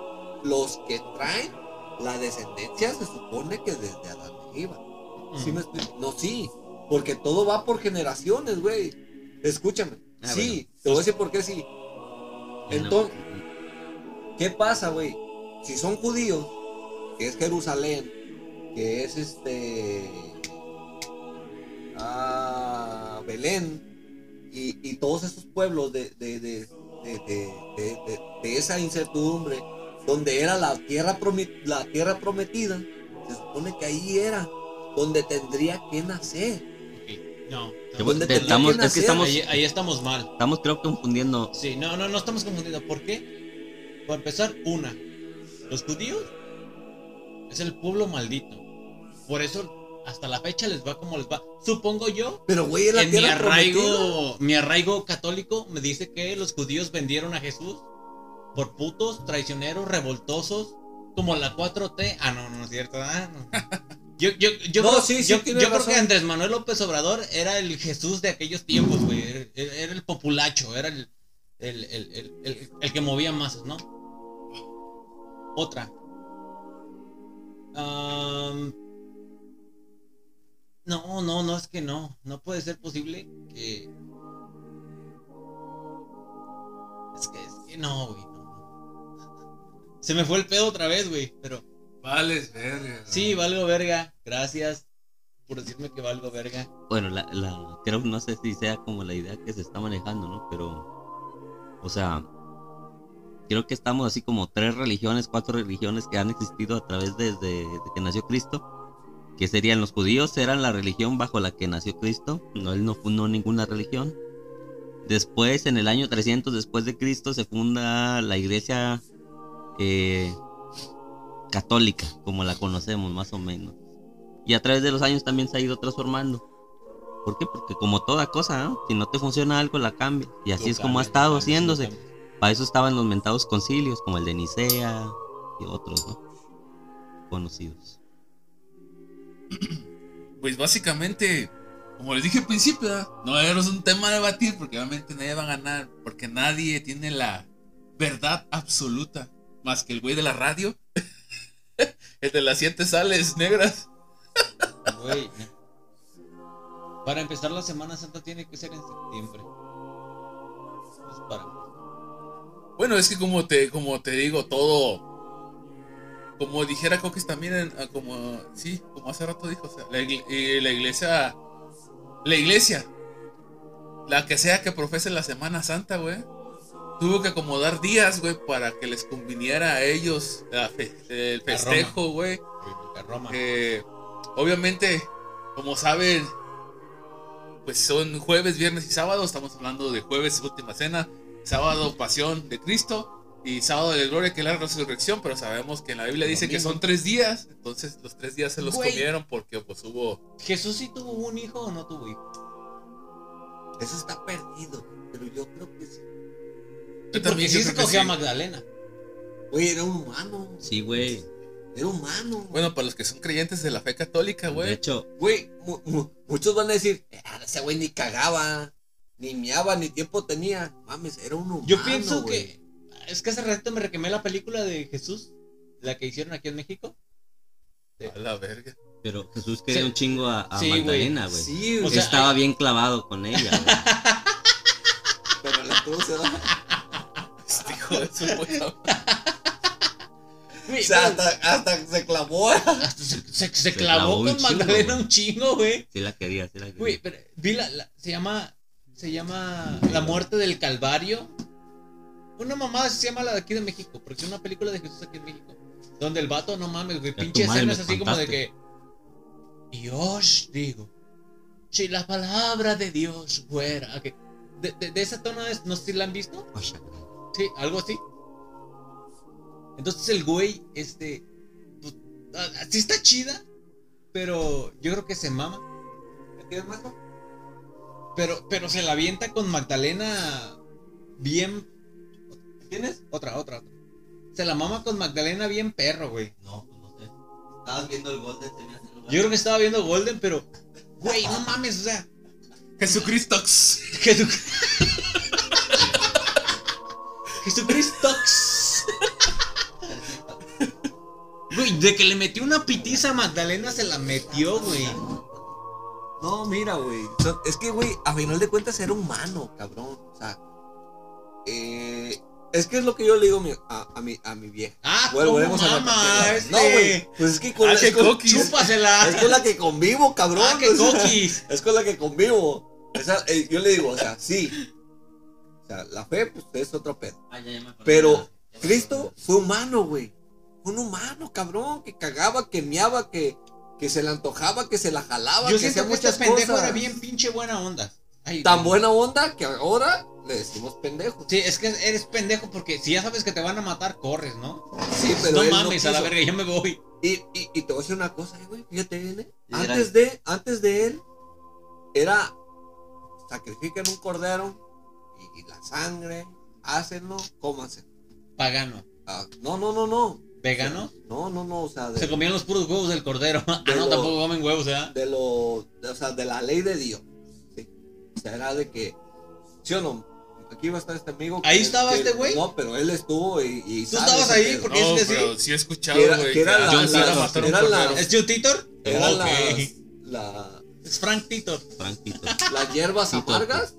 [0.44, 1.52] los que traen
[2.00, 4.80] la descendencia, se supone que desde Adán y Eva.
[5.36, 5.96] ¿Sí me explico?
[6.00, 6.50] No, sí,
[6.90, 8.92] porque todo va por generaciones, güey.
[9.44, 9.98] Escúchame.
[10.24, 11.64] Ah, sí, te voy a decir por qué sí.
[12.72, 13.16] Entonces,
[14.38, 15.16] ¿qué pasa, güey?
[15.64, 16.46] Si son judíos,
[17.18, 18.12] que es Jerusalén,
[18.80, 20.10] que es este.
[21.98, 23.82] Ah, Belén,
[24.54, 26.66] y, y todos esos pueblos de, de, de, de,
[27.28, 29.58] de- de- de- de esa incertidumbre,
[30.08, 32.82] donde era la tierra, promi- la tierra prometida,
[33.28, 34.48] se supone que ahí era
[34.96, 36.64] donde tendría que nacer.
[37.04, 37.72] Ok, No.
[37.98, 40.30] Que, ¿Dónde te- tendría estamos, que es que estamos, Ahí, ahí estamos mal.
[40.32, 41.52] estamos creo confundiendo.
[41.54, 42.82] Sí, no, no, no estamos confundiendo.
[42.88, 44.04] ¿Por qué?
[44.08, 44.96] Para empezar, una.
[45.70, 46.24] Los judíos
[47.52, 48.58] es el pueblo maldito.
[49.30, 51.42] Por eso hasta la fecha les va como les va.
[51.64, 52.44] Supongo yo.
[52.48, 53.80] Pero, güey, es la En mi tierra prometida.
[53.84, 57.78] arraigo, mi arraigo católico me dice que los judíos vendieron a Jesús
[58.56, 60.76] por putos, traicioneros, revoltosos,
[61.16, 62.18] como la 4T.
[62.20, 62.98] Ah, no, no es cierto.
[63.02, 63.50] Ah, no.
[64.20, 67.58] Yo, yo, yo, No, creo, sí, sí, yo, creo que Andrés Manuel López Obrador era
[67.58, 69.22] el Jesús de aquellos tiempos, güey.
[69.22, 71.10] Era, era el populacho, era el,
[71.60, 73.78] el, el, el, que movía masas, ¿no?
[75.56, 75.90] Otra.
[77.76, 78.74] Am,
[80.90, 82.18] no, no, no, es que no.
[82.24, 83.90] No puede ser posible que.
[87.16, 88.24] Es que, es que no, güey.
[88.26, 89.98] no.
[90.02, 91.34] Se me fue el pedo otra vez, güey.
[91.42, 91.64] Pero
[92.02, 93.04] Vales, verga.
[93.06, 94.14] sí, valgo verga.
[94.26, 94.88] Gracias
[95.48, 96.68] por decirme que valgo verga.
[96.90, 99.80] Bueno, la, la, creo que no sé si sea como la idea que se está
[99.80, 100.48] manejando, ¿no?
[100.50, 102.24] Pero, o sea,
[103.48, 107.48] creo que estamos así como tres religiones, cuatro religiones que han existido a través desde
[107.48, 108.79] de que nació Cristo.
[109.40, 112.52] Que serían los judíos, eran la religión bajo la que nació Cristo.
[112.56, 114.14] No, él no fundó ninguna religión.
[115.08, 119.02] Después, en el año 300 después de Cristo, se funda la iglesia
[119.80, 120.36] eh,
[121.52, 123.76] católica, como la conocemos más o menos.
[124.46, 126.46] Y a través de los años también se ha ido transformando.
[127.24, 127.46] ¿Por qué?
[127.46, 128.80] Porque como toda cosa, ¿no?
[128.90, 130.28] si no te funciona algo, la cambia.
[130.46, 131.90] Y así es como ha estado haciéndose.
[132.42, 135.10] Para eso estaban los mentados concilios, como el de Nicea
[135.62, 136.20] y otros, ¿no?
[137.30, 137.99] Conocidos.
[140.42, 141.50] Pues básicamente
[142.00, 145.44] como les dije al principio, no es un tema a debatir porque obviamente nadie va
[145.44, 147.46] a ganar, porque nadie tiene la
[147.98, 149.30] verdad absoluta,
[149.66, 150.78] más que el güey de la radio,
[152.22, 153.90] el de las siete sales negras.
[155.04, 155.30] Güey.
[157.06, 159.42] Para empezar la Semana Santa tiene que ser en septiembre.
[161.04, 161.44] Pues para.
[162.78, 165.09] Bueno, es que como te, como te digo, todo.
[166.40, 168.40] Como dijera Coquis también, en- ah, como.
[168.56, 171.36] Sí, como hace rato dijo, o sea, la, eh, la iglesia.
[172.26, 172.86] La iglesia.
[174.08, 176.18] La que sea que profese la Semana Santa, güey.
[177.00, 182.08] Tuvo que acomodar días, güey, para que les conviniera a ellos la fe- el festejo,
[182.10, 182.40] güey.
[183.34, 183.84] Eh,
[184.36, 185.02] obviamente,
[185.56, 186.26] como saben,
[187.66, 189.24] pues son jueves, viernes y sábado.
[189.24, 191.08] Estamos hablando de jueves, última cena,
[191.44, 195.22] sábado, pasión de Cristo y sábado de gloria, que es la resurrección.
[195.22, 197.48] Pero sabemos que en la Biblia dice que son tres días.
[197.52, 198.92] Entonces, los tres días se los Güey.
[198.92, 200.20] comieron porque, pues, hubo.
[200.40, 203.78] ¿Jesús sí tuvo un hijo o no tuvo hijo?
[203.82, 206.00] Eso está perdido, pero yo creo que sí.
[206.02, 208.08] Yo Porque también sí yo se creo que cogió a sí.
[208.08, 208.64] Magdalena.
[209.52, 210.48] Güey, era un humano.
[210.60, 211.24] Sí, güey.
[211.76, 212.46] Era humano.
[212.52, 214.74] Bueno, para los que son creyentes de la fe católica, De güey.
[214.74, 218.74] hecho, Güey, mu- mu- muchos van a decir, "Ah, ese güey ni cagaba,
[219.18, 220.74] ni miaba, ni tiempo tenía.
[220.86, 221.64] Mames, era un humano.
[221.66, 222.48] Yo pienso güey.
[222.48, 222.60] que.
[223.10, 225.32] Es que hace ratito me requemé la película de Jesús,
[225.82, 226.96] la que hicieron aquí en México.
[228.16, 228.74] A la verga.
[229.04, 229.88] pero Jesús quería Sí.
[229.88, 230.80] un chingo a, a Sí, güey.
[230.82, 231.44] Magdalena, güey.
[231.44, 233.76] Sí, O güey, sea, Estaba hay- bien clavado con ella, güey.
[235.44, 236.42] pero la cruz era.
[237.48, 238.76] Este hijo de su puta
[240.68, 242.52] Güey, O sea, hasta, hasta se clavó.
[242.52, 245.88] hasta se, se- se clavó con chingo, Magdalena un chingo, güey.
[245.92, 246.80] Sí la quería, sí la quería.
[246.80, 248.56] Güey, pero vi la, la- se llama
[248.96, 251.28] se llama La muerte del Calvario.
[252.40, 255.04] Una mamá se llama la de aquí de México, porque es una película de Jesús
[255.04, 255.56] aquí en México,
[256.00, 258.54] donde el vato no mames, güey, pinche escenas me así como de que
[259.72, 260.90] y os digo,
[261.70, 264.16] si la palabra de Dios fuera que
[264.62, 266.78] de, de- de esa tono es, no sé si la han visto, shit.
[267.36, 267.98] sí, algo así.
[269.78, 271.24] Entonces el güey, este,
[271.82, 271.96] pues,
[272.36, 273.44] ah, ah, sí está chida,
[274.12, 275.60] pero yo creo que se mama.
[278.16, 280.58] Pero, pero se la avienta con Magdalena
[281.20, 281.68] bien.
[282.70, 283.04] ¿Tienes?
[283.12, 283.70] Otra, otra, otra.
[284.34, 286.34] Se la mama con Magdalena bien perro, güey.
[286.44, 287.10] No, pues no sé.
[287.60, 289.12] Estabas viendo el Golden, se me lugar.
[289.12, 290.44] Yo creo que estaba viendo Golden, pero.
[291.00, 292.08] Güey, no mames, o sea.
[292.80, 293.36] Jesucristo.
[293.38, 294.30] Jesu-
[297.46, 298.10] Jesucristo.
[301.56, 304.86] Güey, de que le metió una pitiza a Magdalena, se la metió, güey.
[306.22, 307.02] No, mira, güey.
[307.46, 309.98] Es que, güey, a final de cuentas era humano, cabrón.
[310.14, 310.40] O sea,
[311.46, 311.79] eh,
[312.54, 314.76] es que es lo que yo le digo a mi, a, mi, a mi vieja.
[314.84, 316.52] Ah, Bueno, ¿cómo volvemos a la este?
[316.52, 317.10] No, güey.
[317.18, 318.34] Pues es que con Ah, la, que es con- coquis.
[318.34, 319.10] Chúpasela.
[319.10, 320.44] es con la que convivo, cabrón.
[320.48, 320.68] Ah, que.
[321.50, 322.92] Es con la que convivo.
[322.98, 324.52] O sea, eh, yo le digo, o sea, sí.
[325.64, 327.20] O sea, la fe, pues es otro pedo.
[327.32, 327.74] Ah, ya, ya me.
[327.86, 330.14] Pero Ya Cristo fue humano, güey.
[330.64, 333.38] Fue un humano, cabrón, que cagaba, que miaba, que,
[333.80, 336.18] que se le antojaba, que se la jalaba, Yo que siento hacía que este muchas
[336.18, 336.64] pendejo cosas.
[336.66, 337.94] era bien pinche buena onda.
[338.26, 341.26] Ay, Tan buena onda que ahora le decimos pendejo.
[341.28, 344.36] Sí, es que eres pendejo porque si ya sabes que te van a matar, corres,
[344.36, 344.66] ¿no?
[344.96, 346.80] Sí, pero no él mames, a la verga, yo me voy.
[347.02, 349.32] Y, y, y te voy a decir una cosa, eh, güey, fíjate bien, eh.
[349.48, 351.02] Era- Antes de, antes de él,
[351.96, 352.34] era
[353.30, 356.26] sacrifican un cordero y, y la sangre,
[356.64, 357.84] hácenlo, cómanse.
[358.38, 358.84] Pagano.
[359.06, 360.22] Ah, no, no, no, no.
[360.42, 360.90] ¿Vegano?
[361.10, 363.44] No, no, no, o sea, de, Se comían los puros huevos del cordero.
[363.48, 364.76] Ah, no, lo- tampoco comen huevos, ¿eh?
[364.94, 367.02] de lo, de- o sea, de la ley de Dios.
[368.22, 368.28] Sí.
[368.28, 368.96] O sea, era de que,
[369.64, 370.06] ¿sí o no?
[370.52, 371.42] Aquí va a estar este amigo.
[371.46, 372.36] ¿Ahí que- estaba que- este güey?
[372.36, 373.64] No, pero él estuvo y.
[373.68, 374.44] y ¿Tú estabas ahí?
[374.46, 374.62] pedo.
[374.64, 376.34] Porque No, es decir- pero sí he escuchado, Que era- güey.
[376.34, 377.00] que era que la- John la-
[377.48, 377.94] era la-.
[378.00, 378.70] ¿Es Joe Titor?
[378.84, 379.20] Eran Ok.
[379.20, 379.72] las,
[380.06, 381.60] la- Es Frank Titor.
[381.78, 382.20] Franquito.
[382.52, 383.76] las hierbas amargas.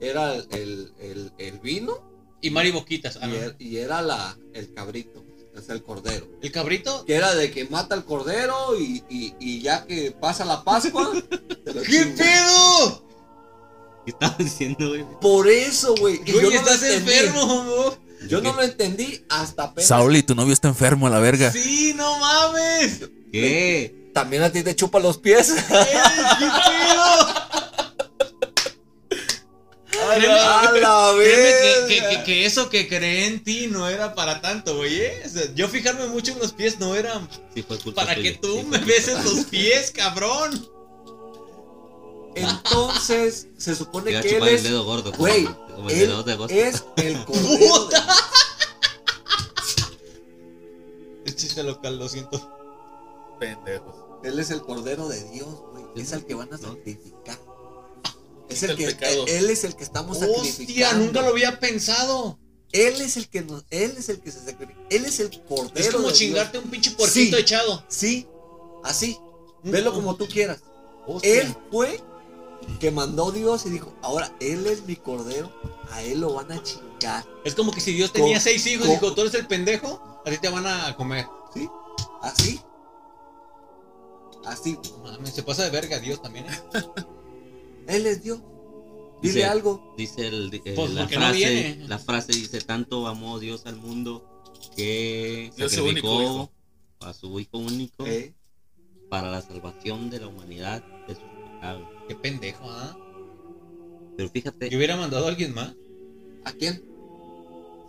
[0.00, 2.02] Era el, el, el, el vino
[2.40, 3.18] Y Mari Boquitas.
[3.20, 3.36] Ah, y, no.
[3.36, 5.22] er- y era la, el cabrito.
[5.54, 6.26] Es el cordero.
[6.42, 7.04] El cabrito.
[7.04, 11.12] Que era de que mata al cordero y, y, y ya que pasa la Pascua.
[11.64, 12.18] ¿Qué chingas.
[12.18, 13.09] pedo?
[14.04, 15.04] ¿Qué estabas diciendo, güey?
[15.20, 16.20] Por eso, güey.
[16.24, 17.98] y Güey, estás enfermo, mo.
[18.28, 19.88] Yo no lo entendí hasta apenas.
[19.88, 21.50] Sauli, tu novio está enfermo a la verga.
[21.52, 23.00] Sí, no mames.
[23.32, 24.10] ¿Qué?
[24.12, 25.50] También a ti te chupa los pies.
[25.56, 27.34] ¡Eh, ¿Qué pedo?
[29.90, 34.14] Créeme, a la créeme que, que- que- que eso que creé en ti no era
[34.14, 35.00] para tanto, güey.
[35.00, 35.22] ¿eh?
[35.24, 37.20] O sea, yo fijarme mucho en los pies no era
[37.54, 40.68] Sí, para que tú Sí, me beses los pies, cabrón.
[42.34, 44.62] Entonces, se supone Te iba a que él chupar el es.
[44.62, 45.12] dedo gordo.
[45.12, 46.54] Güey, como el él dedo de agosto.
[46.54, 47.88] es el cordero.
[47.88, 47.96] de-
[51.24, 52.40] Es chiste local, lo siento.
[53.38, 53.94] Pendejos.
[54.24, 55.84] Él es el cordero de Dios, güey.
[55.96, 57.38] es al que van a sacrificar.
[58.48, 59.24] Es El el que, pecado.
[59.28, 61.04] él es el que estamos Hostia, sacrificando.
[61.04, 62.38] nunca lo había pensado.
[62.72, 64.78] Él es el que nos, él es el que se sacrifica.
[64.90, 65.72] Él es el cordero.
[65.74, 66.64] Es como de chingarte Dios.
[66.64, 67.42] un pinche porquito Sí.
[67.42, 67.84] echado.
[67.88, 68.26] Sí,
[68.84, 69.18] así.
[69.62, 70.60] Mm, Velo como tú quieras.
[71.06, 71.42] Hostia.
[71.42, 72.00] Él fue
[72.78, 75.50] que mandó Dios y dijo, ahora él es mi cordero,
[75.90, 77.24] a él lo van a chingar.
[77.44, 80.22] Es como que si Dios tenía Co- seis hijos y dijo, tú eres el pendejo,
[80.24, 81.26] a ti te van a comer.
[81.54, 81.68] ¿Sí?
[82.22, 82.60] Así.
[84.44, 84.78] Así.
[85.02, 86.58] Mames, se pasa de verga Dios también, ¿eh?
[87.88, 88.38] Él es Dios.
[89.22, 89.94] Dile Dice- algo.
[89.98, 94.26] Dice el, eh, Pues la, no frase, la frase dice, tanto amó Dios al mundo
[94.76, 96.50] que sacrificó único
[97.00, 98.34] a su hijo único ¿eh?
[99.08, 100.84] para la salvación de la humanidad
[101.60, 101.88] pecados.
[102.08, 102.96] Qué pendejo, ¿ah?
[104.16, 105.74] Pero fíjate, Yo hubiera mandado a alguien más.
[106.44, 106.84] ¿A quién?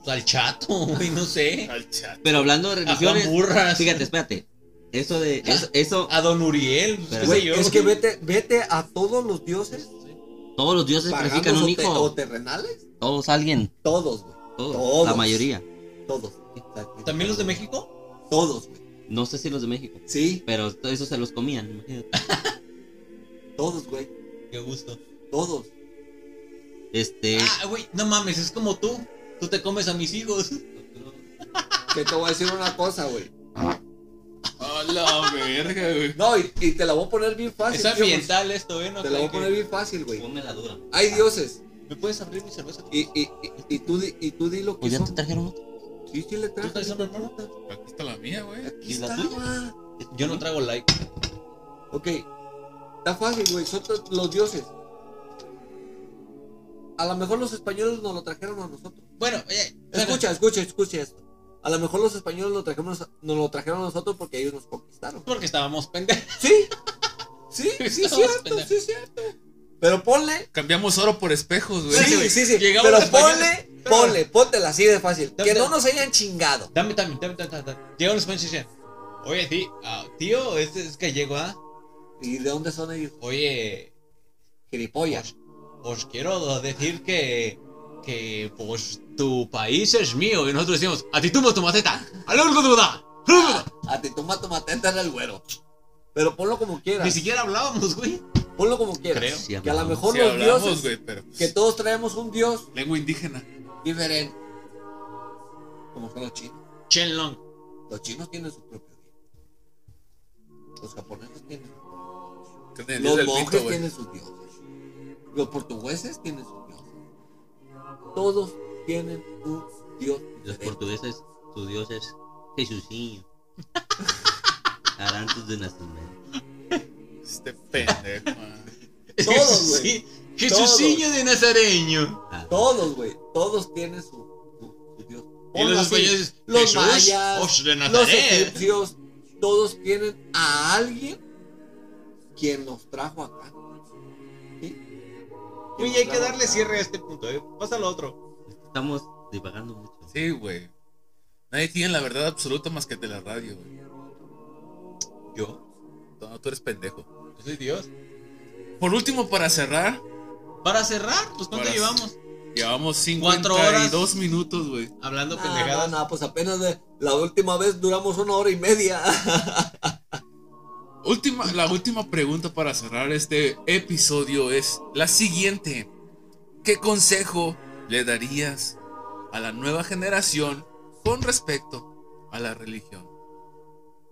[0.03, 1.67] Pues al chato, güey, no sé.
[1.69, 2.19] Al chat.
[2.23, 3.77] pero hablando de A Juan religiones, Burras.
[3.77, 4.45] fíjate, espérate,
[4.91, 6.97] eso de, eso, eso, A Don Uriel.
[6.97, 7.53] pues, Pero- qué sé Güey, yo.
[7.55, 9.89] es que vete, vete a todos los dioses
[10.57, 12.85] todos los dioses sacrifican paganos un hijo, o terrenales.
[12.99, 14.35] todos alguien, Todos, güey.
[14.57, 15.07] todos, Todos.
[15.07, 15.63] la mayoría.
[16.07, 16.33] Todos.
[17.05, 18.27] ¿También los de México?
[18.29, 18.81] Todos, güey.
[19.09, 22.09] No sé si los de México, Sí, pero eso se los comían, imagínate.
[23.61, 24.09] todos, güey.
[24.49, 24.97] Qué gusto.
[25.31, 25.67] Todos.
[26.93, 28.89] Este, Ah, güey, no mames, es como tú.
[29.39, 30.49] Tú te comes a mis hijos.
[31.93, 33.29] Que te voy a decir una cosa, güey.
[33.55, 36.13] A la verga, güey.
[36.15, 37.79] No, y, y te la voy a poner bien fácil.
[37.81, 38.91] Es ambiental esto, ¿eh?
[38.91, 40.21] No Te la voy a poner que- bien fácil, güey.
[40.21, 40.77] ponme la dura.
[40.93, 41.61] Hay dioses.
[41.89, 42.83] ¿Me puedes abrir mi cerveza?
[42.93, 43.29] Y, y, y,
[43.75, 45.07] y tú, di, y tú di lo que Pues ya son.
[45.07, 45.61] te trajeron otro.
[46.13, 46.69] Sí, sí le traje.
[46.69, 46.79] Aquí
[47.87, 48.65] está la mía, güey.
[48.65, 49.75] Aquí ¿Y la estaba.
[50.15, 50.93] Yo no trago like.
[51.91, 52.07] Ok.
[53.01, 53.65] Está fácil, güey.
[53.65, 53.81] Son
[54.11, 54.63] los dioses.
[56.97, 59.03] A lo mejor los españoles nos lo trajeron a nosotros.
[59.17, 61.17] Bueno, eh, Escucha, escucha, escucha esto.
[61.63, 64.67] A lo mejor los españoles lo trajimos, nos lo trajeron a nosotros porque ellos nos
[64.67, 65.23] conquistaron.
[65.23, 66.23] Porque estábamos pendejos.
[66.39, 66.53] Sí.
[67.49, 68.67] Sí, sí, cierto, pendejos.
[68.69, 69.21] sí, es cierto.
[69.79, 70.49] Pero ponle.
[70.51, 71.97] Cambiamos oro por espejos, güey.
[72.03, 72.57] Sí, sí, sí.
[72.59, 73.65] Llegamos Pero los españoles.
[73.83, 75.33] ponle, ponle, póntela así de fácil.
[75.35, 76.69] Dame, Que no nos hayan chingado.
[76.73, 77.77] Dame, dame, dame, dame, dame.
[77.97, 78.67] Llegan los españoles y dicen,
[79.25, 81.55] oye, tí- ah, tío, este es gallego, ¿ah?
[82.21, 83.11] ¿Y de dónde son ellos?
[83.21, 83.93] Oye,
[84.69, 85.35] Gilipollas.
[85.83, 87.59] os quiero decir que,
[88.05, 90.47] que, pues, tu país es mío.
[90.49, 92.05] Y nosotros decimos, a ti tu maceta.
[92.27, 93.05] ¡A lo largo de la-
[93.87, 95.41] A ti toma tomateta era el güero.
[96.13, 97.05] Pero ponlo como quieras.
[97.05, 98.21] Ni siquiera hablábamos, güey.
[98.57, 99.19] Ponlo como quieras.
[99.23, 99.37] Creo.
[99.37, 100.81] Sí, que a lo mejor Sí, los hablamos, dioses.
[100.83, 101.23] güey, pero.
[101.37, 103.43] Que todos traemos un dios Lengua indígena.
[103.83, 104.35] diferente.
[105.93, 106.55] Como son los chinos.
[106.89, 107.37] Shenlong.
[107.89, 110.81] Los chinos tienen su propio dios.
[110.81, 111.69] Los japoneses tienen
[112.99, 114.31] Los monjes pito, tienen sus dioses.
[115.35, 116.93] Los portugueses tienen sus dioses.
[118.15, 118.53] Todos
[118.85, 119.63] tienen un
[119.99, 120.19] dios.
[120.43, 121.23] Los portugueses,
[121.55, 122.15] su dios es
[122.57, 123.23] Jesucinho.
[124.97, 126.91] Arantes de nacimiento.
[127.23, 128.25] Este pendejo.
[129.25, 129.81] Todos, güey.
[129.81, 130.05] Sí,
[130.37, 132.23] Jesuciño de Nazareño.
[132.31, 133.15] Ah, Todos, güey.
[133.33, 134.09] Todos tienen su,
[134.59, 135.23] su- su dios.
[135.53, 138.95] Y los españoles, Los mayas, de Los egipcios,
[139.39, 141.19] todos tienen a alguien
[142.41, 143.53] quien los trajo acá.
[144.59, 144.75] ¿Sí?
[145.77, 146.51] Oye, hay que darle acá.
[146.53, 147.41] cierre a este punto, eh.
[147.59, 148.45] Pásalo a otro.
[148.67, 149.93] estamos divagando mucho.
[150.13, 150.69] Sí, güey.
[151.51, 153.79] Nadie tiene la verdad absoluta más que de la radio, güey.
[155.35, 155.67] Yo.
[156.19, 157.05] No, tú eres pendejo.
[157.37, 157.87] Yo soy Dios.
[158.79, 160.01] Por último, para cerrar,
[160.63, 162.17] Para cerrar, pues ¿cuánto Para- llevamos?
[162.55, 164.89] llevamos Cuatro 52 minutos, güey.
[165.01, 165.89] Hablando No, pendejadas.
[165.89, 169.01] no, no, pues apenas de la última vez duramos una hora y media.
[171.03, 175.89] Última, la última pregunta para cerrar este episodio es la siguiente.
[176.63, 177.57] ¿Qué consejo
[177.89, 178.77] le darías
[179.31, 180.65] a la nueva generación
[181.03, 183.07] con respecto a la religión?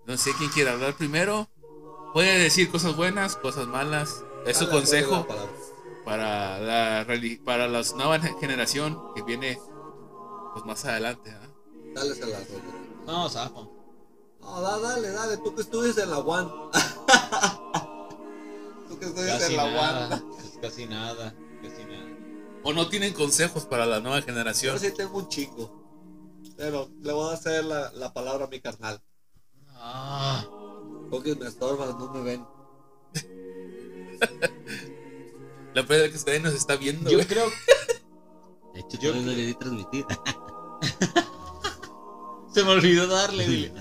[0.06, 1.48] No sé quién quiere hablar primero.
[2.12, 4.24] Puede decir cosas buenas, cosas malas.
[4.44, 5.26] Es su Dale, consejo
[6.04, 7.06] para la,
[7.44, 9.60] para la nueva generación que viene
[10.54, 11.30] pues más adelante.
[11.30, 11.48] ¿ah?
[11.94, 12.40] Dale esa la.
[13.06, 13.69] No, zafo.
[14.40, 16.48] No, da- dale, dale, tú que estudias en la UAN.
[18.88, 20.08] tú que estudias Casi en la nada.
[20.08, 20.24] UAN.
[20.30, 21.34] pues, Casi nada.
[21.62, 22.06] Casi nada.
[22.62, 24.74] ¿O no tienen consejos para la nueva generación?
[24.74, 25.78] Yo sí tengo un chingo.
[26.56, 29.00] Pero le voy a hacer la, la palabra a mi carnal.
[29.70, 30.44] Ah,
[31.10, 32.46] Porque me estorbas, no me ven.
[35.72, 37.08] La es que usted nos está viendo.
[37.08, 37.28] yo güey.
[37.28, 37.46] creo.
[38.74, 40.04] De hecho, Yo no le di transmitir.
[42.52, 43.72] Se me olvidó darle, dile.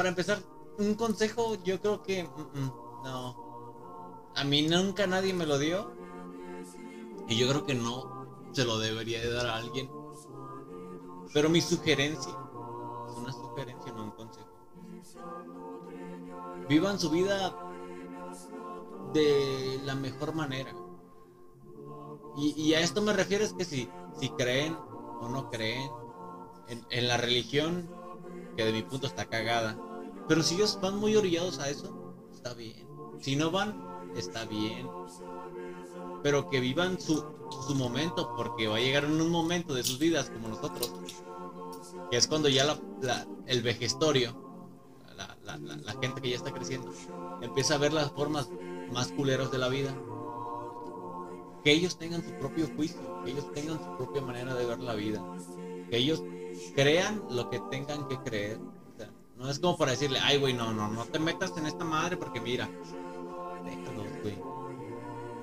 [0.00, 0.42] Para empezar,
[0.78, 2.24] un consejo, yo creo que.
[2.24, 2.72] mm, mm,
[3.04, 4.30] no.
[4.34, 5.92] A mí nunca nadie me lo dio.
[7.28, 9.90] Y yo creo que no se lo debería de dar a alguien.
[11.34, 12.32] Pero mi sugerencia.
[13.10, 14.48] Es una sugerencia, no un consejo.
[16.66, 17.54] vivan su vida
[19.12, 20.74] de la mejor manera.
[22.38, 23.86] Y, a esto me refiero es que si,
[24.18, 24.78] si creen
[25.20, 25.90] o no creen
[26.68, 27.86] en, en la religión,
[28.56, 29.76] que de mi punto está cagada.
[30.30, 32.86] Pero si ellos van muy orillados a eso, está bien.
[33.18, 33.74] Si no van,
[34.14, 34.88] está bien.
[36.22, 37.24] Pero que vivan su,
[37.66, 40.92] su momento, porque va a llegar en un momento de sus vidas como nosotros,
[42.12, 44.36] que es cuando ya la, la- el vejestorio,
[45.16, 46.92] la, la- gente que ya está creciendo,
[47.42, 48.48] empieza a ver las formas
[48.92, 49.92] más culeros de la vida.
[51.64, 54.94] Que ellos tengan su propio juicio, que ellos tengan su propia manera de ver la
[54.94, 55.20] vida,
[55.90, 56.22] que ellos
[56.76, 58.60] crean lo que tengan que creer.
[59.40, 62.18] No es como para decirle, ay, güey, no, no, no te metas en esta madre
[62.18, 62.68] porque mira,
[63.64, 64.38] déjalos, güey.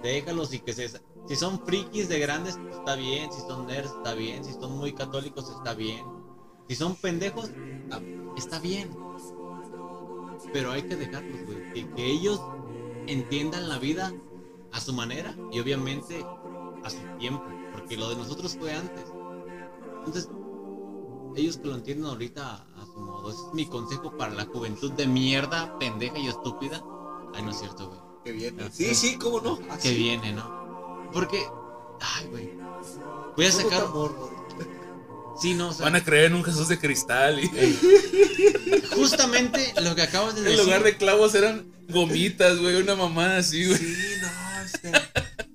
[0.04, 0.88] Déjalos y que se...
[1.28, 3.34] Si son frikis de grandes, está bien.
[3.34, 4.46] Si son nerds, está bien.
[4.46, 6.06] Si son muy católicos, está bien.
[6.70, 7.50] Si son pendejos,
[7.92, 8.00] ah,
[8.38, 8.96] está bien.
[10.54, 11.74] Pero hay que dejarlos, güey.
[11.74, 12.40] Que, que ellos
[13.08, 14.14] entiendan la vida
[14.74, 16.24] a su manera y obviamente
[16.84, 17.44] a su tiempo.
[17.74, 19.06] Porque lo de nosotros fue antes.
[20.06, 20.30] Entonces,
[21.36, 22.67] ellos que lo entiendan ahorita
[23.02, 23.32] modo.
[23.32, 26.84] Ese es mi consejo para la juventud de mierda, pendeja y estúpida.
[27.34, 28.00] Ay, no es cierto, güey.
[28.24, 28.70] Que viene.
[28.72, 29.60] Sí, sí, cómo no.
[29.82, 31.10] Que viene, ¿no?
[31.14, 31.42] Porque,
[32.02, 32.52] ay, güey.
[33.36, 33.88] Voy a sacar.
[35.40, 37.48] Sí, no, o sea, Van a creer en un Jesús de cristal y
[38.96, 40.64] justamente lo que acabas de en decir.
[40.64, 43.78] lugar de clavos eran gomitas, güey, una mamada así, güey.
[43.78, 44.92] Sí, no, este.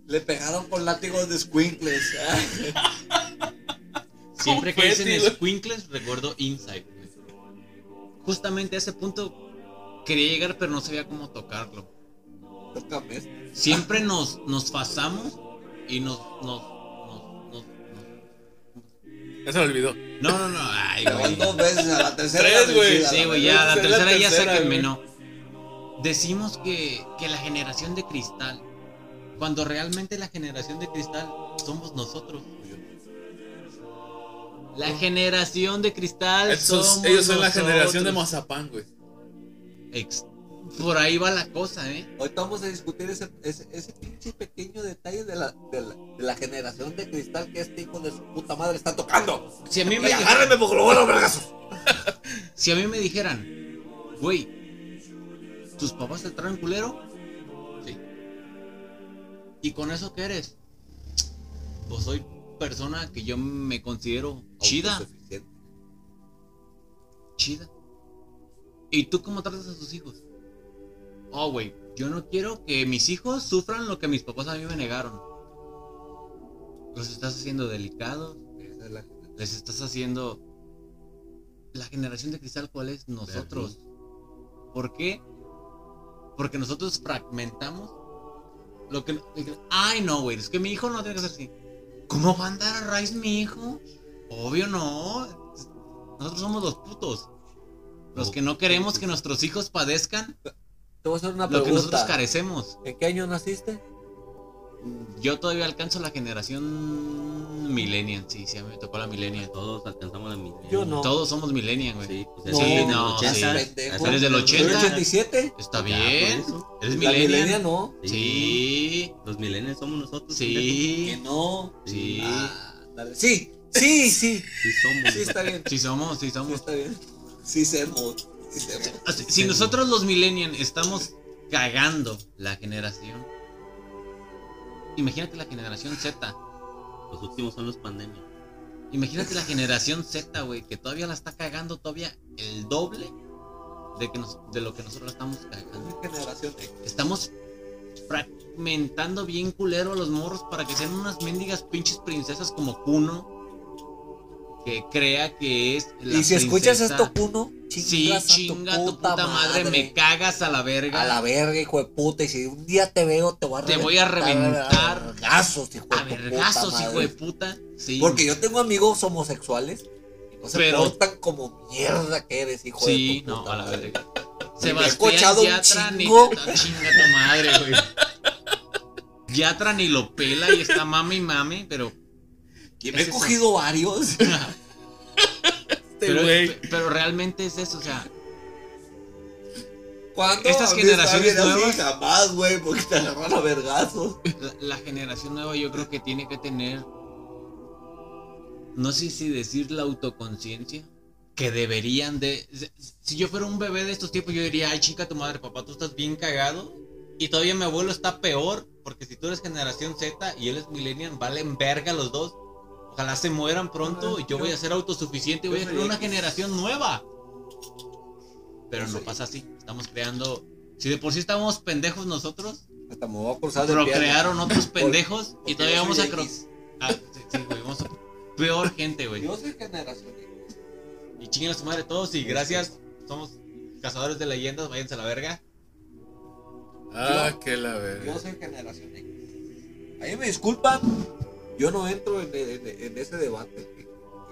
[0.06, 2.02] Le pegaron con látigos de squinkles.
[4.38, 6.86] Siempre que dicen squinkles, recuerdo Inside.
[8.24, 9.34] Justamente a ese punto
[10.06, 11.86] quería llegar, pero no sabía cómo tocarlo.
[12.74, 13.50] Tócame.
[13.52, 15.38] Siempre nos, nos pasamos
[15.88, 17.64] y nos, nos, nos, nos-
[19.44, 19.94] Ya se me olvidó.
[20.22, 21.34] No, no, no, ay, güey.
[21.36, 22.44] dos veces a la tercera.
[22.44, 22.90] Tres, güey.
[22.98, 25.00] vencida, Sí, güey, ya, la tercera ya sáquenme, no.
[26.02, 28.60] Decimos que, que la generación de cristal,
[29.38, 31.28] cuando realmente la generación de cristal
[31.64, 32.42] somos nosotros.
[34.76, 38.84] La generación de cristal Esos- somos ellos son la generación de mazapán, güey.
[39.92, 40.24] Ex-
[40.78, 42.08] Por ahí va la cosa, ¿eh?
[42.18, 46.22] Ahorita vamos a discutir ese, ese, ese pinche pequeño detalle de la, de, la, de
[46.22, 49.52] la generación de cristal que este hijo de su puta madre está tocando.
[49.68, 50.48] Si a mí me, dijeran,
[52.54, 53.46] si a mí me dijeran,
[54.20, 54.48] güey,
[55.78, 56.98] ¿tus papás te traen culero?
[57.84, 57.96] Sí.
[59.60, 60.56] ¿Y con eso qué eres?
[61.88, 62.24] Pues soy
[62.62, 65.00] persona que yo me considero chida.
[67.36, 67.68] Chida.
[68.90, 70.22] ¿Y tú cómo tratas a tus hijos?
[71.32, 74.64] Oh, güey, yo no quiero que mis hijos sufran lo que mis papás a mí
[74.64, 75.20] me negaron.
[76.94, 79.04] Los estás haciendo delicados, Esa es la
[79.36, 80.38] les estás haciendo...
[81.72, 83.08] La generación de cristal, ¿cuál es?
[83.08, 83.80] Nosotros.
[84.74, 85.22] ¿Por qué?
[86.36, 87.90] Porque nosotros fragmentamos
[88.90, 89.18] lo que...
[89.70, 91.50] Ay, no, güey, es que mi hijo no tiene que ser así.
[92.12, 93.80] ¿Cómo va a andar a raíz mi hijo?
[94.30, 95.26] Obvio no.
[96.18, 97.28] Nosotros somos los putos.
[98.14, 101.70] Los que no queremos que nuestros hijos padezcan Te voy a hacer una lo que
[101.70, 102.06] nosotros pregunta.
[102.06, 102.78] carecemos.
[102.84, 103.82] ¿En qué año naciste?
[105.20, 109.50] Yo todavía alcanzo la generación millennial, sí, sí, a mí me tocó la millennial.
[109.52, 110.58] Todos alcanzamos la misma.
[110.70, 111.00] Yo no.
[111.00, 112.08] Todos somos millennial, güey.
[112.08, 113.34] Sí, pues No, del no, 80.
[113.34, 113.64] sí.
[113.74, 114.06] pendejo.
[114.06, 114.64] Eres del Los 80.
[114.68, 115.54] ¿Soy 87?
[115.58, 116.44] Está Ya, bien.
[116.82, 117.62] Eres La milenia millennial.
[117.62, 117.94] no.
[118.04, 120.36] Sí, Los millennials somos nosotros.
[120.36, 121.72] Que sí, no.
[121.86, 122.20] sí.
[122.24, 123.14] Ah, dale.
[123.14, 124.42] Sí, sí, sí.
[124.62, 125.12] Sí somos.
[125.14, 125.62] Sí, está bien.
[125.66, 126.52] Sí somos, sí Sí, somos.
[126.54, 126.96] está bien.
[127.44, 128.28] Sí, semos.
[128.52, 128.90] Sí, semos.
[129.06, 131.12] Así- Si nosotros los millennials estamos
[131.50, 133.24] cagando la generación,
[134.96, 136.34] imagínate la generación Z.
[137.12, 138.24] Los últimos son los pandemias.
[138.92, 143.10] Imagínate la generación Z, güey, que todavía la está cagando todavía el doble
[143.98, 146.00] de, que nos- de lo que nosotros la estamos cagando.
[146.02, 146.70] Generación X.
[146.84, 147.30] Estamos
[148.08, 153.41] fragmentando bien culero a los morros para que sean unas mendigas pinches princesas como Kuno.
[154.64, 157.50] Que crea que es la Y si escuchas esto, Kuno,
[157.80, 161.00] Sí, chinga tu puta, madre, me cagas a la verga.
[161.00, 162.22] A la verga, hijo de puta.
[162.22, 164.98] Y si un día te veo, te voy a Te voy a reventar.
[164.98, 167.56] A vergazos, hijo de a puta vergazos, hijo de puta.
[167.78, 167.98] Sí.
[167.98, 169.86] Porque yo tengo amigos homosexuales.
[170.42, 173.56] No se Pero- portan como mierda que eres, hijo Sí, de tu no, puta a
[173.56, 174.04] la verga.
[174.60, 176.30] Sebastián escuchado un Yatra ni chingo.
[176.46, 177.82] Ah, chinga tu madre, güey.
[179.28, 181.90] Yatra ni lo pela y está mame y mame, pero.
[182.82, 183.12] Y me he eso.
[183.12, 184.16] cogido varios.
[186.00, 186.60] Pero, güey.
[186.68, 188.04] pero realmente es eso, o sea,
[190.16, 190.48] ¿Cuándo?
[190.48, 194.16] Estas generaciones nuevas- Jamás, güey, porque te agarran a vergazos.
[194.40, 196.84] la, la generación nueva yo creo que tiene que tener.
[198.74, 200.82] No sé si decir la autoconciencia,
[201.36, 202.48] que deberían de.
[203.00, 205.64] Si yo fuera un bebé de estos tiempos, yo diría, ay, chica, tu madre, papá,
[205.64, 206.74] tú estás bien cagado.
[207.18, 210.68] Y todavía mi abuelo está peor, porque si tú eres generación Z y él es
[210.68, 212.34] millennial, valen verga los dos.
[212.92, 215.96] Ojalá se mueran pronto y yo voy a ser autosuficiente y voy a crear una
[215.96, 217.02] generación nueva.
[218.70, 219.44] Pero no pasa así.
[219.58, 220.44] Estamos creando.
[220.78, 224.66] Si de por sí estábamos pendejos nosotros, Hasta me voy a cruzar de procrearon otros
[224.66, 226.48] pendejos y todavía vamos a X.
[226.80, 227.88] Ah, sí, sí, güey, vamos a-
[228.36, 229.22] Peor gente, güey.
[229.22, 230.56] Yo soy generación X.
[231.20, 232.78] Y chinguen a su madre todos y gracias.
[233.06, 233.38] Somos
[233.80, 235.42] cazadores de leyendas, váyanse a la verga.
[236.92, 238.04] Ah, Yo- que la verga.
[238.04, 239.06] Yo soy generación X.
[240.02, 240.80] Ahí me disculpan.
[241.58, 243.88] Yo no entro en, ese debate que, que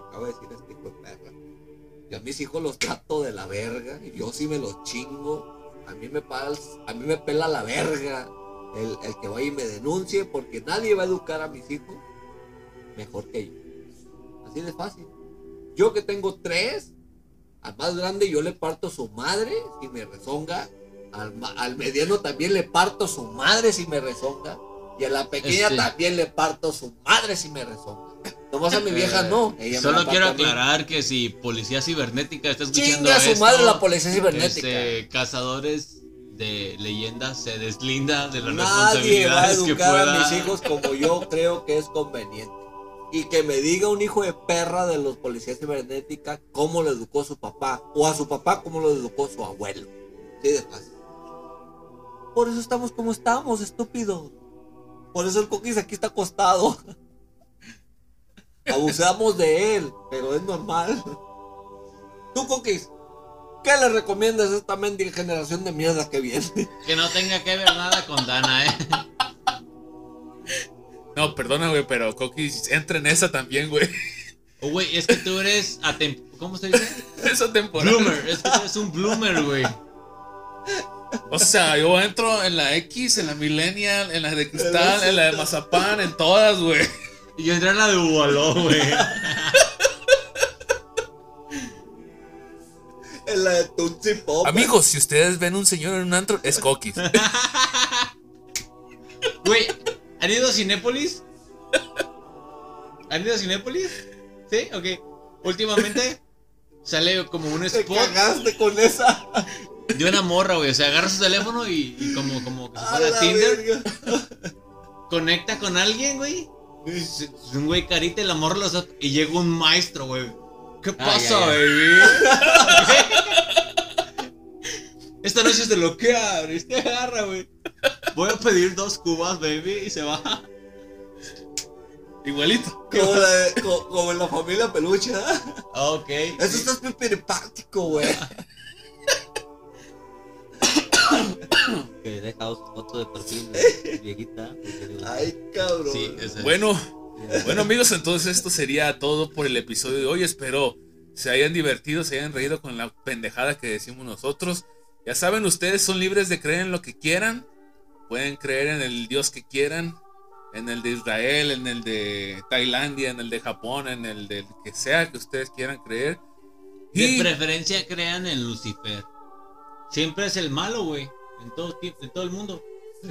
[0.09, 1.33] acaba de decir este hijo de perra.
[2.11, 4.01] Yo a mis hijos los trato de la verga.
[4.14, 5.61] Yo sí me los chingo.
[5.87, 8.29] A mí me, pas- a mí me pela la verga
[8.77, 11.97] el, el que vaya y me denuncie porque nadie va a educar a mis hijos
[12.97, 13.53] mejor que yo.
[14.49, 15.07] Así de fácil.
[15.77, 16.93] Yo que tengo tres,
[17.62, 20.68] al más grande yo le parto su madre si me rezonga.
[21.12, 24.59] Al, al mediano también le parto su madre si me rezonga.
[25.01, 28.11] Y a la pequeña Este- también le parto su madre si me rezonga.
[28.53, 29.57] Nomás a mi vieja no.
[29.59, 33.65] ella Solo quiero a aclarar que si policía cibernética está escuchando Chinga su esto, madre
[33.65, 34.69] la policía cibernética.
[34.69, 40.15] este, cazadores de leyendas se deslinda de las Nadie va a responsabilidades que educar pueda.
[40.15, 42.53] a mis hijos como yo creo que es conveniente.
[43.13, 47.25] Y que me diga un hijo de perra de los policías cibernética cómo lo educó
[47.25, 47.83] su papá.
[47.95, 49.87] O a su papá cómo lo educó su abuelo.
[50.43, 50.93] Sí, de fácil.
[52.35, 54.31] Por eso estamos como estamos, estúpido.
[55.13, 56.77] Por eso el coquis aquí está acostado.
[58.67, 61.03] Abusamos de él, pero es normal.
[62.35, 62.89] Tú, coquis,
[63.65, 66.69] ¿qué le recomiendas a esta mendiga generación de mierda que viene?
[66.87, 68.79] Que no tenga que ver nada con Dana, eh.
[71.17, 73.89] No, perdona, güey, pero Coqui entra en esa también, güey.
[74.61, 77.05] Oh, güey, es que tú eres atem- ¿Cómo se dice?
[77.25, 77.91] Esa temporada.
[77.91, 79.65] Bloomer, es que tú eres un bloomer, güey.
[81.31, 85.17] O sea, yo entro en la X, en la Millennial, en la de Cristal, en
[85.17, 86.81] la de Mazapán, en todas, güey.
[87.37, 88.81] Y yo entré en la de Ubaló, güey.
[93.27, 94.45] En la de Tootsie Pop.
[94.45, 96.95] Amigos, si ustedes ven un señor en un antro, es Coquis.
[99.45, 99.67] Güey,
[100.21, 101.23] ¿han ido a Cinépolis?
[103.11, 104.07] ¿Han ido a Cinépolis?
[104.51, 104.69] ¿Sí?
[104.75, 105.01] Ok.
[105.45, 106.21] Últimamente
[106.83, 109.27] sale como un Te spot cagaste con esa.
[109.95, 110.70] De una morra, güey.
[110.70, 113.82] O sea, agarra su teléfono y, y como, como que A fuera Tinder, verga.
[115.11, 116.49] conecta con alguien, güey.
[116.86, 120.32] Es un güey carita y la morra los y llega un maestro, güey.
[120.82, 121.99] ¿Qué pasa, baby?
[125.22, 127.47] Esta noche se lo que abre, te agarra, güey.
[128.16, 130.43] Voy a pedir dos cubas, baby, y se va.
[132.24, 132.88] Igualito.
[132.91, 135.41] Como, la de- co- como en la familia peluche, ¿ah?
[135.74, 136.09] Ok.
[136.09, 138.07] Eso está hiperempático, güey.
[142.03, 144.55] Que he dejado su foto de perfil de viejita.
[145.07, 145.93] Ay, cabrón.
[145.93, 146.14] Sí.
[146.43, 146.81] Bueno,
[147.45, 150.23] bueno amigos, entonces esto sería todo por el episodio de hoy.
[150.23, 150.77] Espero
[151.14, 154.64] se hayan divertido, se hayan reído con la pendejada que decimos nosotros.
[155.07, 157.47] Ya saben, ustedes son libres de creer en lo que quieran.
[158.09, 159.95] Pueden creer en el Dios que quieran.
[160.53, 164.47] En el de Israel, en el de Tailandia, en el de Japón, en el del
[164.64, 166.18] que sea que ustedes quieran creer.
[166.93, 169.05] De Y preferencia crean en Lucifer.
[169.91, 171.11] Siempre es el malo, güey.
[171.43, 172.62] En todo, en todo el mundo.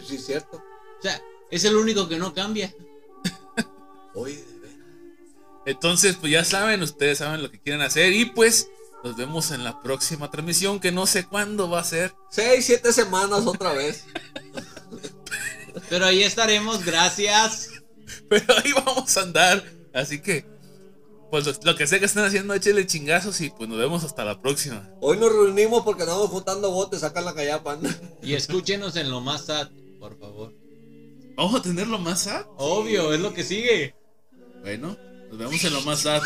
[0.05, 0.57] Sí, es cierto.
[0.57, 2.73] O sea, es el único que no cambia.
[4.13, 4.43] Oye,
[5.65, 8.13] entonces, pues ya saben, ustedes saben lo que quieren hacer.
[8.13, 8.69] Y pues
[9.03, 12.13] nos vemos en la próxima transmisión, que no sé cuándo va a ser.
[12.29, 14.05] Seis, siete semanas otra vez.
[15.89, 17.69] Pero ahí estaremos, gracias.
[18.29, 19.63] Pero ahí vamos a andar.
[19.93, 20.45] Así que,
[21.29, 24.25] pues lo, lo que sé que están haciendo, échale chingazos y pues nos vemos hasta
[24.25, 24.89] la próxima.
[25.01, 27.79] Hoy nos reunimos porque andamos juntando botes acá en la callapan.
[28.21, 29.69] Y escúchenos en lo más sad,
[29.99, 30.53] por favor.
[31.35, 32.45] Vamos a tenerlo más sad.
[32.57, 33.95] Obvio, es lo que sigue.
[34.61, 34.97] Bueno,
[35.29, 36.21] nos vemos en lo más sad.